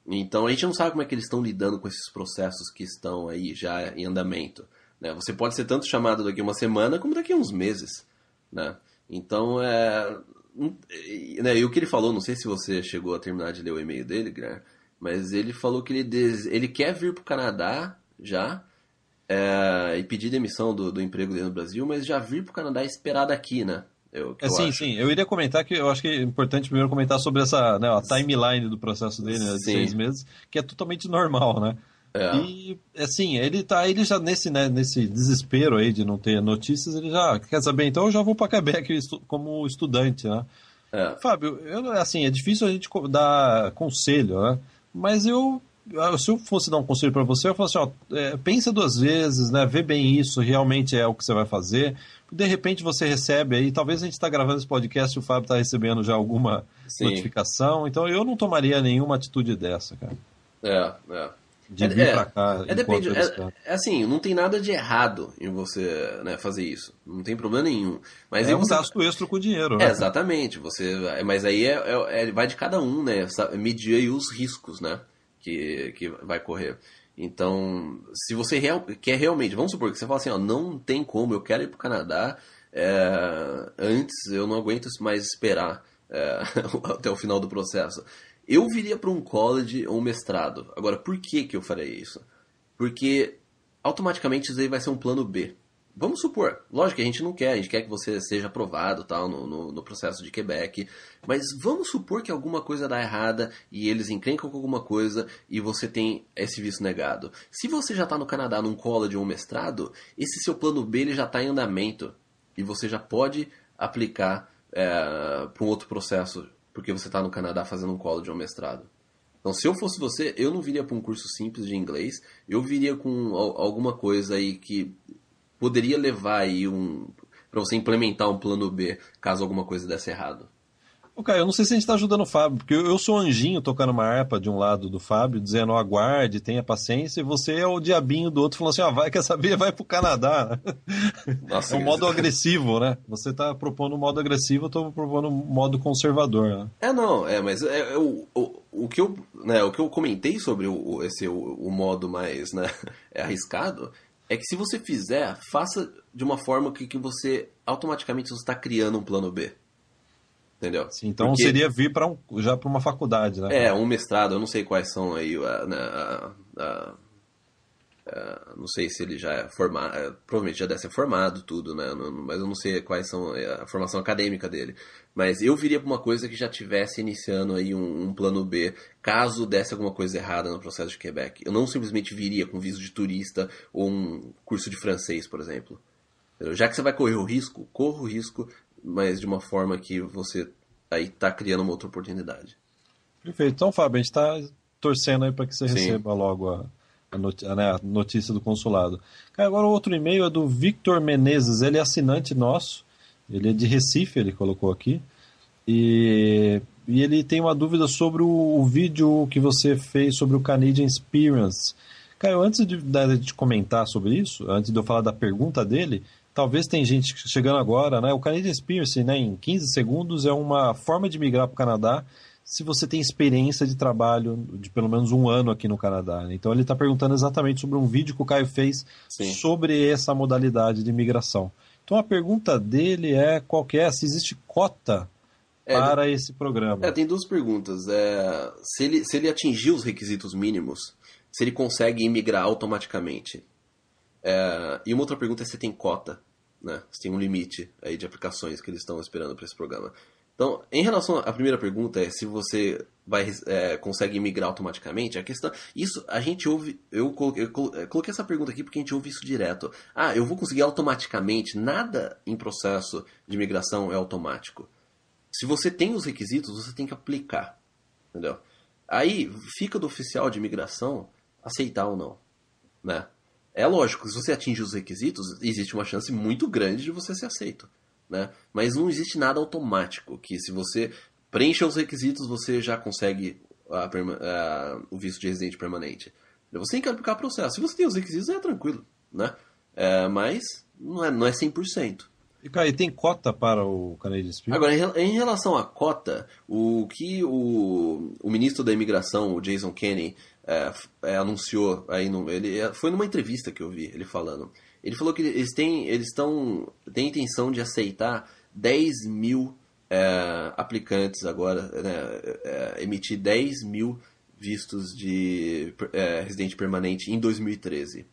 Então 0.07 0.45
a 0.45 0.51
gente 0.51 0.65
não 0.65 0.73
sabe 0.73 0.91
como 0.91 1.01
é 1.01 1.05
que 1.05 1.15
eles 1.15 1.25
estão 1.25 1.41
lidando 1.41 1.79
com 1.79 1.87
esses 1.87 2.11
processos 2.11 2.71
que 2.71 2.83
estão 2.83 3.27
aí 3.27 3.55
já 3.55 3.89
em 3.89 4.05
andamento. 4.05 4.67
Né? 5.01 5.13
Você 5.13 5.33
pode 5.33 5.55
ser 5.55 5.65
tanto 5.65 5.87
chamado 5.87 6.23
daqui 6.23 6.41
uma 6.41 6.53
semana 6.53 6.99
como 6.99 7.15
daqui 7.15 7.33
a 7.33 7.35
uns 7.35 7.51
meses. 7.51 8.05
Né? 8.51 8.75
Então, 9.09 9.61
é, 9.61 10.17
né, 11.41 11.57
e 11.57 11.65
o 11.65 11.71
que 11.71 11.79
ele 11.79 11.85
falou, 11.85 12.13
não 12.13 12.21
sei 12.21 12.35
se 12.35 12.47
você 12.47 12.81
chegou 12.81 13.15
a 13.15 13.19
terminar 13.19 13.51
de 13.51 13.61
ler 13.61 13.71
o 13.71 13.79
e-mail 13.79 14.05
dele, 14.05 14.31
Guilherme, 14.31 14.61
mas 14.99 15.33
ele 15.33 15.53
falou 15.53 15.83
que 15.83 15.93
ele, 15.93 16.03
des... 16.03 16.45
ele 16.45 16.67
quer 16.67 16.93
vir 16.93 17.13
para 17.13 17.21
o 17.21 17.25
Canadá 17.25 17.97
já 18.19 18.63
é, 19.27 19.97
e 19.97 20.03
pedir 20.03 20.29
demissão 20.29 20.73
do, 20.73 20.91
do 20.91 21.01
emprego 21.01 21.33
dele 21.33 21.45
no 21.45 21.51
Brasil, 21.51 21.85
mas 21.85 22.05
já 22.05 22.19
vir 22.19 22.43
para 22.43 22.51
o 22.51 22.55
Canadá 22.55 22.83
e 22.83 22.87
esperar 22.87 23.25
daqui, 23.25 23.65
né? 23.65 23.83
Eu, 24.15 24.37
é, 24.41 24.47
sim, 24.47 24.69
acho. 24.69 24.77
sim. 24.77 24.93
Eu 24.93 25.11
iria 25.11 25.25
comentar 25.25 25.65
que 25.65 25.73
eu 25.73 25.89
acho 25.89 26.01
que 26.01 26.07
é 26.07 26.21
importante 26.21 26.69
primeiro 26.69 26.89
comentar 26.89 27.19
sobre 27.19 27.41
essa 27.41 27.77
né, 27.77 27.89
a 27.89 28.01
timeline 28.01 28.69
do 28.69 28.77
processo 28.77 29.21
dele, 29.21 29.39
né, 29.39 29.53
de 29.53 29.65
sim. 29.65 29.73
seis 29.73 29.93
meses, 29.93 30.25
que 30.49 30.57
é 30.57 30.61
totalmente 30.61 31.09
normal, 31.09 31.59
né? 31.59 31.77
É. 32.13 32.33
E 32.37 32.79
assim, 32.97 33.37
ele 33.37 33.61
tá 33.61 33.89
ele 33.89 34.05
já 34.05 34.17
nesse, 34.17 34.49
né, 34.49 34.69
nesse 34.69 35.05
desespero 35.05 35.75
aí 35.75 35.91
de 35.91 36.05
não 36.05 36.17
ter 36.17 36.41
notícias, 36.41 36.95
ele 36.95 37.11
já 37.11 37.37
quer 37.39 37.61
saber, 37.61 37.87
então 37.87 38.05
eu 38.05 38.11
já 38.11 38.21
vou 38.21 38.33
para 38.33 38.47
Quebec 38.47 38.97
como 39.27 39.67
estudante, 39.67 40.25
né? 40.25 40.45
É. 40.93 41.17
Fábio, 41.21 41.59
eu, 41.65 41.91
assim, 41.91 42.25
é 42.25 42.29
difícil 42.29 42.67
a 42.67 42.71
gente 42.71 42.87
dar 43.09 43.71
conselho, 43.71 44.41
né? 44.41 44.59
Mas 44.93 45.25
eu 45.25 45.61
se 46.17 46.31
eu 46.31 46.37
fosse 46.37 46.69
dar 46.69 46.77
um 46.77 46.83
conselho 46.83 47.11
para 47.11 47.23
você, 47.23 47.47
eu 47.47 47.55
falaria 47.55 47.81
assim, 47.81 47.93
ó, 48.11 48.15
é, 48.15 48.37
pensa 48.37 48.71
duas 48.71 48.97
vezes, 48.97 49.51
né? 49.51 49.65
Vê 49.65 49.81
bem 49.81 50.19
isso, 50.19 50.41
realmente 50.41 50.97
é 50.97 51.05
o 51.05 51.13
que 51.13 51.23
você 51.23 51.33
vai 51.33 51.45
fazer. 51.45 51.95
De 52.31 52.45
repente 52.45 52.83
você 52.83 53.07
recebe 53.07 53.55
aí, 53.55 53.71
talvez 53.71 54.01
a 54.01 54.05
gente 54.05 54.13
está 54.13 54.27
gravando 54.27 54.57
esse 54.57 54.67
podcast 54.67 55.15
e 55.15 55.19
o 55.19 55.21
Fábio 55.21 55.43
está 55.43 55.57
recebendo 55.57 56.03
já 56.03 56.13
alguma 56.13 56.65
Sim. 56.87 57.05
notificação. 57.05 57.87
Então 57.87 58.07
eu 58.07 58.25
não 58.25 58.35
tomaria 58.35 58.81
nenhuma 58.81 59.15
atitude 59.15 59.55
dessa, 59.55 59.95
cara. 59.95 60.17
É, 60.63 60.93
é 61.11 61.29
de 61.69 61.87
vir 61.87 62.07
é, 62.07 62.13
pra 62.13 62.25
cá. 62.25 62.65
É, 62.67 62.75
depende, 62.75 63.09
é, 63.09 63.51
é, 63.65 63.73
assim, 63.73 64.05
não 64.05 64.19
tem 64.19 64.33
nada 64.33 64.59
de 64.59 64.71
errado 64.71 65.33
em 65.39 65.49
você 65.49 66.19
né, 66.23 66.37
fazer 66.37 66.63
isso. 66.63 66.93
Não 67.05 67.23
tem 67.23 67.35
problema 67.35 67.63
nenhum. 67.63 67.99
Mas 68.29 68.47
é 68.47 68.55
um 68.55 68.59
você... 68.59 68.75
gasto 68.75 69.01
extra 69.01 69.25
com 69.25 69.35
o 69.35 69.39
dinheiro, 69.39 69.77
né? 69.77 69.85
É, 69.85 69.89
exatamente. 69.89 70.59
Você, 70.59 70.95
mas 71.23 71.43
aí 71.43 71.65
é, 71.65 71.73
é, 71.73 72.21
é, 72.21 72.31
vai 72.31 72.47
de 72.47 72.55
cada 72.55 72.79
um, 72.79 73.03
né? 73.03 73.25
Medir 73.53 73.95
aí 73.95 74.09
os 74.09 74.31
riscos, 74.31 74.79
né? 74.79 74.99
Que, 75.45 75.91
que 75.91 76.09
vai 76.09 76.39
correr. 76.39 76.75
Então, 77.15 78.01
se 78.15 78.33
você 78.33 78.57
real, 78.57 78.81
quer 78.99 79.15
realmente, 79.15 79.55
vamos 79.55 79.71
supor 79.71 79.91
que 79.91 79.97
você 79.99 80.07
fala 80.07 80.17
assim, 80.17 80.31
ó, 80.31 80.39
não 80.39 80.79
tem 80.79 81.03
como, 81.03 81.35
eu 81.35 81.41
quero 81.41 81.61
ir 81.61 81.67
pro 81.67 81.77
Canadá, 81.77 82.35
é, 82.73 83.71
antes 83.77 84.25
eu 84.31 84.47
não 84.47 84.57
aguento 84.57 84.87
mais 84.99 85.23
esperar 85.23 85.83
é, 86.09 86.41
até 86.83 87.11
o 87.11 87.15
final 87.15 87.39
do 87.39 87.47
processo. 87.47 88.03
Eu 88.47 88.67
viria 88.67 88.97
para 88.97 89.11
um 89.11 89.21
college 89.21 89.85
ou 89.85 89.99
um 89.99 90.01
mestrado. 90.01 90.73
Agora, 90.75 90.97
por 90.97 91.15
que, 91.19 91.43
que 91.43 91.55
eu 91.55 91.61
faria 91.61 91.85
isso? 91.85 92.25
Porque 92.75 93.37
automaticamente 93.83 94.51
isso 94.51 94.59
aí 94.59 94.67
vai 94.67 94.81
ser 94.81 94.89
um 94.89 94.97
plano 94.97 95.23
B. 95.23 95.55
vamos 95.95 96.19
supor, 96.19 96.61
lógico 96.71 96.97
que 96.97 97.01
a 97.01 97.05
gente 97.05 97.23
não 97.23 97.31
quer, 97.31 97.53
a 97.53 97.55
gente 97.55 97.69
quer 97.69 97.81
que 97.81 97.89
você 97.89 98.19
seja 98.19 98.47
aprovado 98.47 99.03
tal 99.03 99.29
no, 99.29 99.47
no, 99.47 99.71
no, 99.71 99.83
processo 99.83 100.23
de 100.23 100.31
Quebec, 100.31 100.87
mas 101.25 101.43
vamos 101.59 101.89
supor 101.89 102.21
que 102.21 102.31
alguma 102.31 102.61
coisa 102.61 102.87
dá 102.87 103.01
errada 103.01 103.51
e 103.71 103.89
eles 103.89 104.09
encrencam 104.09 104.49
com 104.49 104.57
alguma 104.57 104.83
coisa 104.83 105.27
e 105.49 105.59
você 105.59 105.87
tem 105.87 106.25
esse 106.35 106.61
visto 106.61 106.83
negado. 106.83 107.31
Se 107.49 107.67
você 107.67 107.95
já 107.95 108.03
está 108.03 108.17
no 108.17 108.25
Canadá 108.25 108.61
num 108.61 108.75
college 108.75 109.15
ou 109.15 109.23
um 109.23 109.25
mestrado, 109.25 109.93
esse 110.17 110.43
seu 110.43 110.55
plano 110.55 110.83
B 110.83 111.01
ele 111.01 111.15
já 111.15 111.25
está 111.25 111.41
em 111.41 111.47
andamento 111.47 112.13
e 112.57 112.63
você 112.63 112.89
já 112.89 112.99
pode 112.99 113.47
aplicar 113.77 114.51
é, 114.71 115.47
para 115.53 115.63
um 115.63 115.67
outro 115.67 115.87
processo 115.87 116.49
porque 116.73 116.91
você 116.91 117.07
está 117.07 117.23
no 117.23 117.31
Canadá 117.31 117.63
fazendo 117.63 117.93
um 117.93 117.97
college 117.97 118.29
ou 118.29 118.35
um 118.35 118.39
mestrado. 118.39 118.89
Então, 119.39 119.53
se 119.53 119.67
eu 119.67 119.75
fosse 119.75 119.99
você, 119.99 120.33
eu 120.37 120.51
não 120.51 120.59
viria 120.59 120.83
para 120.83 120.95
um 120.95 121.01
curso 121.01 121.27
simples 121.37 121.67
de 121.67 121.75
inglês, 121.75 122.15
eu 122.49 122.61
viria 122.61 122.97
com 122.97 123.35
alguma 123.35 123.95
coisa 123.95 124.35
aí 124.35 124.57
que 124.57 124.93
poderia 125.65 125.97
levar 125.97 126.41
aí 126.41 126.67
um 126.67 127.07
para 127.49 127.59
você 127.59 127.75
implementar 127.75 128.29
um 128.29 128.37
plano 128.37 128.69
B 128.69 128.99
caso 129.19 129.41
alguma 129.41 129.65
coisa 129.65 129.87
desse 129.87 130.11
errado. 130.11 130.47
Ô, 131.15 131.23
Caio, 131.23 131.39
eu 131.39 131.45
não 131.45 131.53
sei 131.53 131.63
se 131.63 131.71
a 131.71 131.75
gente 131.75 131.83
está 131.83 131.93
ajudando 131.93 132.21
o 132.21 132.25
Fábio, 132.25 132.57
porque 132.57 132.73
eu 132.73 132.97
sou 132.99 133.17
anjinho 133.17 133.61
tocando 133.61 133.91
uma 133.91 134.03
harpa 134.03 134.37
de 134.37 134.49
um 134.49 134.57
lado 134.57 134.89
do 134.89 134.99
Fábio, 134.99 135.39
dizendo 135.39 135.71
aguarde, 135.71 136.41
tenha 136.41 136.61
paciência, 136.61 137.21
e 137.21 137.23
você 137.23 137.53
é 137.53 137.65
o 137.65 137.79
diabinho 137.79 138.29
do 138.29 138.41
outro 138.41 138.59
falando 138.59 138.73
assim, 138.73 138.81
ah, 138.81 138.91
vai, 138.91 139.09
quer 139.09 139.23
saber, 139.23 139.55
vai 139.55 139.71
pro 139.71 139.85
Canadá. 139.85 140.59
Nossa, 141.47 141.77
é 141.77 141.79
um 141.79 141.83
modo 141.83 142.05
agressivo, 142.05 142.81
né? 142.81 142.97
Você 143.07 143.29
está 143.29 143.55
propondo 143.55 143.95
um 143.95 143.97
modo 143.97 144.19
agressivo, 144.19 144.65
eu 144.65 144.67
estou 144.67 144.91
propondo 144.91 145.29
um 145.29 145.31
modo 145.31 145.79
conservador, 145.79 146.49
né? 146.49 146.67
É, 146.81 146.91
não, 146.91 147.25
é, 147.25 147.41
mas 147.41 147.63
é, 147.63 147.93
é 147.93 147.97
o, 147.97 148.27
o, 148.35 148.61
o, 148.73 148.87
que 148.89 148.99
eu, 148.99 149.17
né, 149.45 149.63
o 149.63 149.71
que 149.71 149.79
eu 149.79 149.89
comentei 149.89 150.37
sobre 150.37 150.67
o, 150.67 151.01
esse, 151.01 151.29
o, 151.29 151.33
o 151.33 151.71
modo 151.71 152.09
mais 152.09 152.51
né, 152.51 152.69
é 153.15 153.21
arriscado 153.21 153.89
é 154.29 154.37
que 154.37 154.43
se 154.43 154.55
você 154.55 154.79
fizer, 154.79 155.37
faça 155.51 155.91
de 156.13 156.23
uma 156.23 156.37
forma 156.37 156.71
que, 156.71 156.87
que 156.87 156.97
você 156.97 157.49
automaticamente 157.65 158.33
está 158.33 158.55
criando 158.55 158.97
um 158.97 159.03
plano 159.03 159.31
B. 159.31 159.53
Entendeu? 160.57 160.87
Sim, 160.89 161.09
então 161.09 161.27
Porque, 161.27 161.43
seria 161.43 161.69
vir 161.69 161.91
para 161.91 162.07
um, 162.07 162.17
já 162.37 162.55
para 162.55 162.69
uma 162.69 162.79
faculdade, 162.79 163.41
né? 163.41 163.65
É, 163.65 163.73
um 163.73 163.85
mestrado, 163.85 164.33
eu 164.35 164.39
não 164.39 164.47
sei 164.47 164.63
quais 164.63 164.91
são 164.91 165.13
aí, 165.13 165.37
né, 168.05 168.53
não 168.55 168.67
sei 168.67 168.89
se 168.89 169.03
ele 169.03 169.17
já 169.17 169.33
é 169.33 169.49
formado, 169.49 169.95
é, 169.95 170.11
provavelmente 170.27 170.59
já 170.59 170.65
deve 170.65 170.79
ser 170.79 170.89
formado 170.89 171.43
tudo, 171.43 171.73
né? 171.73 171.93
Mas 171.93 172.39
eu 172.39 172.47
não 172.47 172.55
sei 172.55 172.81
quais 172.81 173.09
são 173.09 173.35
é, 173.35 173.61
a 173.61 173.67
formação 173.67 173.99
acadêmica 173.99 174.47
dele. 174.47 174.75
Mas 175.13 175.41
eu 175.41 175.55
viria 175.55 175.79
para 175.79 175.87
uma 175.87 175.99
coisa 175.99 176.27
que 176.27 176.35
já 176.35 176.47
tivesse 176.49 177.01
iniciando 177.01 177.55
aí 177.55 177.73
um, 177.73 178.03
um, 178.03 178.13
plano 178.13 178.45
B, 178.45 178.73
caso 179.01 179.45
desse 179.45 179.73
alguma 179.73 179.93
coisa 179.93 180.17
errada 180.17 180.51
no 180.51 180.59
processo 180.59 180.91
de 180.91 180.97
Quebec. 180.97 181.41
Eu 181.45 181.51
não 181.51 181.65
simplesmente 181.65 182.13
viria 182.13 182.45
com 182.45 182.59
visto 182.59 182.81
de 182.81 182.91
turista 182.91 183.49
ou 183.73 183.89
um 183.89 184.33
curso 184.43 184.69
de 184.69 184.77
francês, 184.77 185.27
por 185.27 185.39
exemplo. 185.39 185.81
Já 186.51 186.67
que 186.67 186.75
você 186.75 186.81
vai 186.81 186.93
correr 186.93 187.15
o 187.15 187.23
risco, 187.23 187.65
corra 187.71 188.01
o 188.01 188.07
risco 188.07 188.49
mas 188.85 189.19
de 189.19 189.25
uma 189.25 189.41
forma 189.41 189.77
que 189.77 189.99
você 189.99 190.47
aí 190.91 191.05
está 191.05 191.31
criando 191.31 191.61
uma 191.61 191.71
outra 191.71 191.87
oportunidade. 191.87 192.55
Perfeito. 193.23 193.53
Então, 193.53 193.71
Fábio, 193.71 193.95
a 193.95 193.97
gente 193.97 194.05
está 194.05 194.39
torcendo 194.79 195.25
aí 195.25 195.31
para 195.31 195.47
que 195.47 195.55
você 195.55 195.67
Sim. 195.67 195.73
receba 195.73 196.13
logo 196.13 196.49
a, 196.49 196.69
a, 197.15 197.17
notícia, 197.17 197.55
né, 197.55 197.71
a, 197.71 197.79
notícia 197.83 198.33
do 198.33 198.41
consulado. 198.41 198.99
Agora, 199.37 199.65
o 199.65 199.71
outro 199.71 199.95
e-mail 199.95 200.25
é 200.25 200.29
do 200.29 200.47
Victor 200.47 201.01
Menezes, 201.01 201.61
ele 201.61 201.77
é 201.77 201.81
assinante 201.81 202.35
nosso, 202.35 202.85
ele 203.29 203.49
é 203.49 203.53
de 203.53 203.65
Recife, 203.65 204.19
ele 204.19 204.31
colocou 204.31 204.71
aqui, 204.71 205.01
e, 205.67 206.61
e 206.87 207.01
ele 207.01 207.23
tem 207.23 207.41
uma 207.41 207.55
dúvida 207.55 207.87
sobre 207.87 208.21
o, 208.21 208.27
o, 208.27 208.65
vídeo 208.65 209.27
que 209.31 209.39
você 209.39 209.75
fez 209.75 210.15
sobre 210.15 210.35
o 210.35 210.41
Canadian 210.41 210.85
Experience. 210.85 211.73
Caio, 212.19 212.41
antes 212.41 212.65
de, 212.65 212.77
de 212.77 213.33
comentar 213.33 213.87
sobre 213.87 214.15
isso, 214.15 214.49
antes 214.49 214.71
de 214.71 214.77
eu 214.77 214.83
falar 214.83 215.01
da 215.01 215.11
pergunta 215.11 215.65
dele, 215.65 216.03
talvez 216.33 216.67
tem 216.67 216.85
gente 216.85 217.13
chegando 217.27 217.57
agora, 217.57 217.99
né? 217.99 218.13
O 218.13 218.19
Canadian 218.19 218.51
Experience, 218.51 219.03
né, 219.03 219.17
em 219.17 219.35
15 219.35 219.73
segundos, 219.73 220.25
é 220.25 220.31
uma 220.31 220.73
forma 220.73 221.09
de 221.09 221.17
migrar 221.17 221.47
para 221.47 221.53
o 221.53 221.57
Canadá 221.57 222.05
se 222.45 222.63
você 222.63 222.85
tem 222.85 223.01
experiência 223.01 223.65
de 223.65 223.75
trabalho 223.75 224.47
de 224.53 224.69
pelo 224.69 224.87
menos 224.87 225.11
um 225.11 225.27
ano 225.27 225.49
aqui 225.49 225.67
no 225.67 225.79
Canadá. 225.79 226.23
Né? 226.23 226.35
Então 226.35 226.51
ele 226.51 226.61
está 226.61 226.75
perguntando 226.75 227.15
exatamente 227.15 227.61
sobre 227.61 227.75
um 227.75 227.87
vídeo 227.87 228.15
que 228.15 228.21
o 228.21 228.25
Caio 228.25 228.45
fez 228.45 228.85
Sim. 229.09 229.33
sobre 229.33 229.89
essa 229.89 230.13
modalidade 230.13 230.83
de 230.83 230.93
migração. 230.93 231.51
Então 231.83 231.97
a 231.97 232.03
pergunta 232.03 232.59
dele 232.59 233.15
é 233.15 233.39
qual 233.39 233.65
é, 233.73 233.91
se 233.91 234.05
existe 234.05 234.37
cota 234.45 235.09
é, 235.65 235.73
para 235.73 236.07
esse 236.07 236.33
programa. 236.33 236.85
É, 236.85 236.91
tem 236.91 237.07
duas 237.07 237.25
perguntas. 237.27 237.87
É, 237.87 238.53
se, 238.61 238.83
ele, 238.83 239.03
se 239.03 239.17
ele 239.17 239.27
atingir 239.27 239.71
os 239.71 239.83
requisitos 239.83 240.35
mínimos, 240.35 240.95
se 241.31 241.43
ele 241.43 241.51
consegue 241.51 242.03
imigrar 242.03 242.43
automaticamente. 242.43 243.43
É, 244.21 244.81
e 244.85 244.93
uma 244.93 245.01
outra 245.01 245.17
pergunta 245.17 245.41
é 245.41 245.45
se 245.47 245.57
tem 245.57 245.71
cota, 245.71 246.21
né? 246.61 246.83
Se 246.91 247.01
tem 247.01 247.11
um 247.11 247.19
limite 247.19 247.71
aí 247.81 247.97
de 247.97 248.05
aplicações 248.05 248.61
que 248.61 248.69
eles 248.69 248.81
estão 248.81 248.99
esperando 248.99 249.35
para 249.35 249.45
esse 249.45 249.55
programa. 249.55 249.91
Então, 250.35 250.61
em 250.71 250.83
relação 250.83 251.17
à 251.17 251.31
primeira 251.31 251.57
pergunta, 251.57 252.01
é 252.01 252.09
se 252.09 252.25
você 252.25 252.85
vai 253.07 253.31
é, 253.45 253.77
consegue 253.77 254.19
migrar 254.19 254.49
automaticamente, 254.49 255.17
a 255.17 255.23
questão. 255.23 255.51
Isso 255.75 256.03
a 256.07 256.19
gente 256.19 256.49
ouve. 256.49 256.79
Eu 256.91 257.11
coloquei, 257.13 257.43
eu 257.43 257.51
coloquei 257.51 258.11
essa 258.11 258.23
pergunta 258.23 258.51
aqui 258.51 258.63
porque 258.63 258.79
a 258.79 258.81
gente 258.81 258.93
ouve 258.93 259.09
isso 259.09 259.25
direto. 259.25 259.71
Ah, 259.93 260.15
eu 260.15 260.25
vou 260.25 260.37
conseguir 260.37 260.61
automaticamente. 260.61 261.57
Nada 261.57 262.19
em 262.25 262.35
processo 262.35 263.05
de 263.27 263.37
migração 263.37 263.91
é 263.91 263.95
automático. 263.95 264.67
Se 265.31 265.45
você 265.45 265.69
tem 265.69 265.93
os 265.93 266.05
requisitos, 266.05 266.63
você 266.63 266.73
tem 266.73 266.87
que 266.87 266.93
aplicar. 266.93 267.59
Entendeu? 268.09 268.37
Aí 268.87 269.31
fica 269.57 269.79
do 269.79 269.87
oficial 269.87 270.29
de 270.29 270.39
imigração 270.39 271.09
aceitar 271.43 271.87
ou 271.87 271.95
não. 271.95 272.17
Né? 272.83 273.07
É 273.53 273.65
lógico, 273.65 274.07
se 274.09 274.15
você 274.15 274.31
atinge 274.31 274.61
os 274.61 274.73
requisitos, 274.73 275.41
existe 275.41 275.73
uma 275.73 275.85
chance 275.85 276.11
muito 276.11 276.47
grande 276.47 276.83
de 276.83 276.91
você 276.91 277.13
ser 277.15 277.27
aceito. 277.27 277.69
Né? 278.09 278.29
Mas 278.53 278.75
não 278.75 278.89
existe 278.89 279.17
nada 279.17 279.39
automático, 279.39 280.17
que 280.17 280.39
se 280.39 280.51
você 280.51 280.91
preenche 281.31 281.65
os 281.65 281.75
requisitos, 281.75 282.27
você 282.27 282.61
já 282.61 282.77
consegue 282.77 283.41
a, 283.69 283.85
a, 283.85 284.81
o 284.91 284.97
visto 284.97 285.19
de 285.19 285.27
residente 285.27 285.57
permanente. 285.57 286.13
Você 286.51 286.73
tem 286.73 286.81
que 286.81 286.89
aplicar 286.89 287.13
o 287.13 287.17
processo. 287.17 287.55
Se 287.55 287.61
você 287.61 287.75
tem 287.75 287.85
os 287.85 287.95
requisitos, 287.95 288.29
é 288.29 288.39
tranquilo. 288.39 288.85
Né? 289.11 289.33
É, 289.75 290.07
mas 290.07 290.41
não 290.79 291.03
é, 291.03 291.11
não 291.11 291.27
é 291.27 291.31
100%. 291.31 292.05
E, 292.45 292.49
cara, 292.49 292.67
e 292.67 292.73
tem 292.73 292.91
cota 292.91 293.33
para 293.33 293.65
o 293.65 293.97
Canadian 293.97 294.31
Spirit? 294.31 294.55
Agora, 294.55 294.99
em 294.99 295.13
relação 295.13 295.57
à 295.57 295.63
cota, 295.65 296.27
o 296.47 296.87
que 296.87 297.23
o, 297.23 298.15
o 298.21 298.29
ministro 298.29 298.63
da 298.63 298.71
imigração, 298.71 299.33
o 299.33 299.41
Jason 299.41 299.73
Kenney, 299.73 300.15
é, 300.45 300.71
é, 301.01 301.15
anunciou 301.17 301.85
aí 301.89 302.07
no, 302.07 302.29
ele 302.29 302.59
é, 302.59 302.71
foi 302.71 302.91
numa 302.91 303.05
entrevista 303.05 303.51
que 303.51 303.63
eu 303.63 303.71
vi 303.71 303.85
ele 303.85 304.05
falando 304.05 304.51
ele 304.85 304.95
falou 304.95 305.13
que 305.13 305.21
eles 305.21 305.53
têm 305.53 305.87
eles 305.87 306.07
estão 306.07 306.71
têm 306.93 307.09
intenção 307.09 307.51
de 307.51 307.59
aceitar 307.59 308.31
10 308.53 309.07
mil 309.07 309.53
é, 309.89 310.53
aplicantes 310.55 311.25
agora 311.25 311.63
né, 311.63 311.93
é, 312.43 312.83
emitir 312.83 313.19
10 313.19 313.63
mil 313.63 313.99
vistos 314.37 314.95
de 314.95 315.73
é, 315.91 316.21
residente 316.21 316.55
permanente 316.55 317.11
em 317.11 317.19
2013 317.19 318.05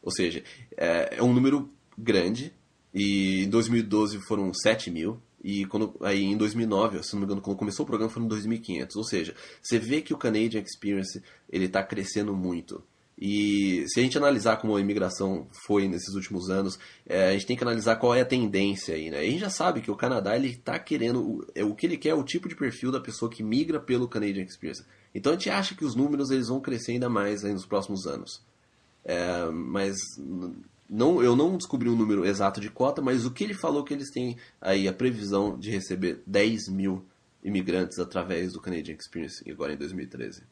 ou 0.00 0.12
seja 0.12 0.42
é, 0.76 1.16
é 1.18 1.22
um 1.22 1.34
número 1.34 1.68
grande 1.98 2.54
e 2.94 3.44
em 3.44 3.50
2012 3.50 4.20
foram 4.26 4.54
7 4.54 4.90
mil 4.90 5.20
e 5.42 5.66
quando, 5.66 5.96
aí 6.00 6.22
em 6.22 6.36
2009, 6.36 7.02
se 7.02 7.12
não 7.14 7.20
me 7.20 7.26
engano, 7.26 7.40
quando 7.40 7.56
começou 7.56 7.84
o 7.84 7.86
programa 7.86 8.12
foram 8.12 8.28
2.500. 8.28 8.90
Ou 8.96 9.04
seja, 9.04 9.34
você 9.60 9.78
vê 9.78 10.00
que 10.00 10.14
o 10.14 10.18
Canadian 10.18 10.60
Experience 10.60 11.20
ele 11.50 11.64
está 11.64 11.82
crescendo 11.82 12.34
muito. 12.34 12.82
E 13.24 13.84
se 13.86 14.00
a 14.00 14.02
gente 14.02 14.18
analisar 14.18 14.56
como 14.56 14.74
a 14.74 14.80
imigração 14.80 15.46
foi 15.64 15.86
nesses 15.86 16.12
últimos 16.16 16.50
anos, 16.50 16.76
é, 17.06 17.28
a 17.28 17.32
gente 17.34 17.46
tem 17.46 17.56
que 17.56 17.62
analisar 17.62 17.94
qual 17.94 18.12
é 18.12 18.20
a 18.20 18.24
tendência 18.24 18.96
aí, 18.96 19.10
né? 19.10 19.20
A 19.20 19.24
gente 19.24 19.38
já 19.38 19.48
sabe 19.48 19.80
que 19.80 19.92
o 19.92 19.96
Canadá 19.96 20.34
ele 20.34 20.48
está 20.48 20.76
querendo 20.76 21.22
o, 21.22 21.46
é, 21.54 21.62
o 21.62 21.72
que 21.72 21.86
ele 21.86 21.96
quer 21.96 22.08
é 22.08 22.14
o 22.14 22.24
tipo 22.24 22.48
de 22.48 22.56
perfil 22.56 22.90
da 22.90 22.98
pessoa 22.98 23.30
que 23.30 23.40
migra 23.40 23.78
pelo 23.78 24.08
Canadian 24.08 24.42
Experience. 24.42 24.84
Então 25.14 25.30
a 25.30 25.36
gente 25.36 25.48
acha 25.48 25.72
que 25.76 25.84
os 25.84 25.94
números 25.94 26.32
eles 26.32 26.48
vão 26.48 26.58
crescer 26.58 26.92
ainda 26.92 27.08
mais 27.08 27.44
nos 27.44 27.64
próximos 27.64 28.08
anos. 28.08 28.42
É, 29.04 29.44
mas 29.52 29.94
não, 30.90 31.22
eu 31.22 31.36
não 31.36 31.56
descobri 31.56 31.88
o 31.88 31.92
um 31.92 31.96
número 31.96 32.26
exato 32.26 32.60
de 32.60 32.70
cota, 32.70 33.00
mas 33.00 33.24
o 33.24 33.30
que 33.30 33.44
ele 33.44 33.54
falou 33.54 33.84
que 33.84 33.94
eles 33.94 34.10
têm 34.10 34.36
aí 34.60 34.88
a 34.88 34.92
previsão 34.92 35.56
de 35.56 35.70
receber 35.70 36.20
10 36.26 36.70
mil 36.70 37.06
imigrantes 37.44 38.00
através 38.00 38.52
do 38.52 38.60
Canadian 38.60 38.96
Experience 38.96 39.48
agora 39.48 39.72
em 39.72 39.76
2013. 39.76 40.42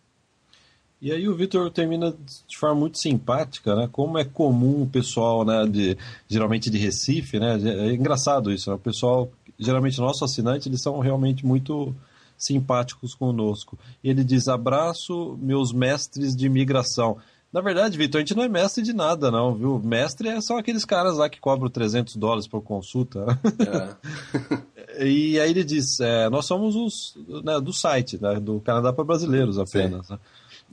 E 1.00 1.10
aí 1.12 1.26
o 1.26 1.34
Vitor 1.34 1.70
termina 1.70 2.14
de 2.46 2.58
forma 2.58 2.80
muito 2.80 2.98
simpática, 2.98 3.74
né? 3.74 3.88
Como 3.90 4.18
é 4.18 4.24
comum 4.24 4.82
o 4.82 4.86
pessoal, 4.86 5.44
né, 5.44 5.66
de, 5.66 5.96
geralmente 6.28 6.68
de 6.68 6.76
Recife, 6.76 7.38
né? 7.38 7.58
É 7.62 7.94
engraçado 7.94 8.52
isso, 8.52 8.68
né? 8.68 8.76
O 8.76 8.78
pessoal, 8.78 9.30
geralmente 9.58 9.98
nosso 9.98 10.24
assinante, 10.24 10.68
eles 10.68 10.82
são 10.82 10.98
realmente 10.98 11.46
muito 11.46 11.94
simpáticos 12.36 13.14
conosco. 13.14 13.78
Ele 14.04 14.22
diz: 14.22 14.46
"Abraço 14.46 15.38
meus 15.40 15.72
mestres 15.72 16.36
de 16.36 16.46
imigração". 16.46 17.16
Na 17.52 17.60
verdade, 17.60 17.98
Vitor, 17.98 18.18
a 18.18 18.20
gente 18.20 18.36
não 18.36 18.44
é 18.44 18.48
mestre 18.48 18.82
de 18.82 18.92
nada, 18.92 19.28
não, 19.28 19.54
viu? 19.54 19.80
Mestre 19.80 20.28
é 20.28 20.40
são 20.40 20.56
aqueles 20.56 20.84
caras 20.84 21.16
lá 21.16 21.28
que 21.28 21.40
cobram 21.40 21.68
300 21.68 22.14
dólares 22.14 22.46
por 22.46 22.62
consulta. 22.62 23.26
É. 24.96 25.02
e 25.04 25.40
aí 25.40 25.50
ele 25.50 25.64
diz: 25.64 25.98
é, 25.98 26.30
nós 26.30 26.46
somos 26.46 26.76
os 26.76 27.16
né, 27.42 27.60
do 27.60 27.72
site, 27.72 28.22
né, 28.22 28.38
do 28.38 28.60
Canadá 28.60 28.92
para 28.92 29.02
brasileiros 29.02 29.58
apenas. 29.58 30.08
Né? 30.08 30.18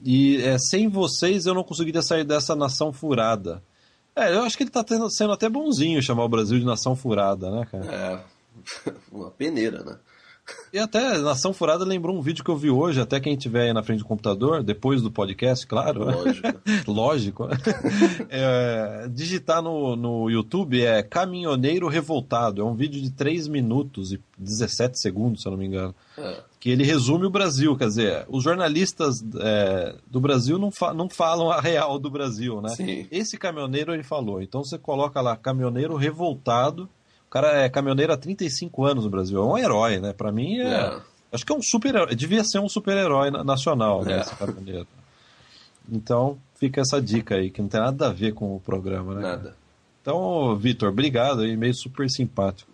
E 0.04 0.40
é, 0.42 0.56
sem 0.56 0.88
vocês 0.88 1.46
eu 1.46 1.54
não 1.54 1.64
conseguiria 1.64 2.02
sair 2.02 2.22
dessa 2.22 2.54
nação 2.54 2.92
furada. 2.92 3.60
É, 4.14 4.32
eu 4.32 4.42
acho 4.42 4.56
que 4.56 4.62
ele 4.62 4.70
tá 4.70 4.84
tendo, 4.84 5.10
sendo 5.10 5.32
até 5.32 5.48
bonzinho 5.48 6.02
chamar 6.02 6.24
o 6.24 6.28
Brasil 6.28 6.58
de 6.58 6.64
nação 6.64 6.94
furada, 6.94 7.50
né, 7.50 7.66
cara? 7.70 7.84
É, 8.86 8.92
uma 9.10 9.30
peneira, 9.30 9.82
né? 9.82 9.96
E 10.72 10.78
até 10.78 11.18
Nação 11.18 11.52
Furada 11.52 11.84
lembrou 11.84 12.16
um 12.16 12.20
vídeo 12.20 12.44
que 12.44 12.50
eu 12.50 12.56
vi 12.56 12.70
hoje, 12.70 13.00
até 13.00 13.18
quem 13.18 13.34
estiver 13.34 13.62
aí 13.62 13.72
na 13.72 13.82
frente 13.82 14.00
do 14.00 14.04
computador, 14.04 14.62
depois 14.62 15.00
do 15.00 15.10
podcast, 15.10 15.66
claro. 15.66 16.04
Lógico. 16.04 16.48
Lógico. 16.86 17.48
É, 18.28 19.08
digitar 19.10 19.62
no, 19.62 19.96
no 19.96 20.30
YouTube 20.30 20.82
é 20.82 21.02
Caminhoneiro 21.02 21.88
Revoltado. 21.88 22.60
É 22.60 22.64
um 22.64 22.74
vídeo 22.74 23.00
de 23.00 23.10
3 23.10 23.48
minutos 23.48 24.12
e 24.12 24.20
17 24.38 25.00
segundos, 25.00 25.42
se 25.42 25.48
eu 25.48 25.52
não 25.52 25.58
me 25.58 25.66
engano. 25.66 25.94
É. 26.16 26.42
Que 26.60 26.70
ele 26.70 26.84
resume 26.84 27.26
o 27.26 27.30
Brasil. 27.30 27.76
Quer 27.76 27.86
dizer, 27.86 28.26
os 28.28 28.44
jornalistas 28.44 29.24
é, 29.40 29.96
do 30.06 30.20
Brasil 30.20 30.58
não, 30.58 30.70
fa 30.70 30.92
não 30.92 31.08
falam 31.08 31.50
a 31.50 31.60
real 31.60 31.98
do 31.98 32.10
Brasil, 32.10 32.60
né? 32.60 32.70
Sim. 32.70 33.06
Esse 33.10 33.38
caminhoneiro 33.38 33.94
ele 33.94 34.02
falou. 34.02 34.42
Então 34.42 34.62
você 34.62 34.76
coloca 34.76 35.20
lá, 35.20 35.36
Caminhoneiro 35.36 35.96
Revoltado 35.96 36.88
o 37.28 37.30
cara 37.30 37.62
é 37.62 37.68
caminhoneiro 37.68 38.12
há 38.12 38.16
35 38.16 38.84
anos 38.86 39.04
no 39.04 39.10
Brasil. 39.10 39.38
É 39.38 39.44
um 39.44 39.58
herói, 39.58 40.00
né? 40.00 40.12
Pra 40.12 40.32
mim 40.32 40.58
é. 40.60 40.66
É. 40.74 41.00
Acho 41.30 41.44
que 41.44 41.52
é 41.52 41.56
um 41.56 41.62
super 41.62 42.14
Devia 42.16 42.42
ser 42.42 42.58
um 42.58 42.68
super-herói 42.70 43.30
na- 43.30 43.44
nacional, 43.44 44.02
né? 44.02 44.16
É. 44.16 44.20
Esse 44.20 44.34
caminhoneiro. 44.34 44.86
Então, 45.90 46.38
fica 46.58 46.80
essa 46.80 47.00
dica 47.00 47.34
aí, 47.36 47.50
que 47.50 47.60
não 47.62 47.68
tem 47.68 47.80
nada 47.80 48.08
a 48.08 48.12
ver 48.12 48.32
com 48.32 48.54
o 48.56 48.60
programa, 48.60 49.14
né? 49.14 49.22
Nada. 49.22 49.56
Então, 50.00 50.56
Vitor, 50.56 50.88
obrigado 50.88 51.40
aí, 51.42 51.56
meio 51.56 51.74
super 51.74 52.08
simpático. 52.10 52.70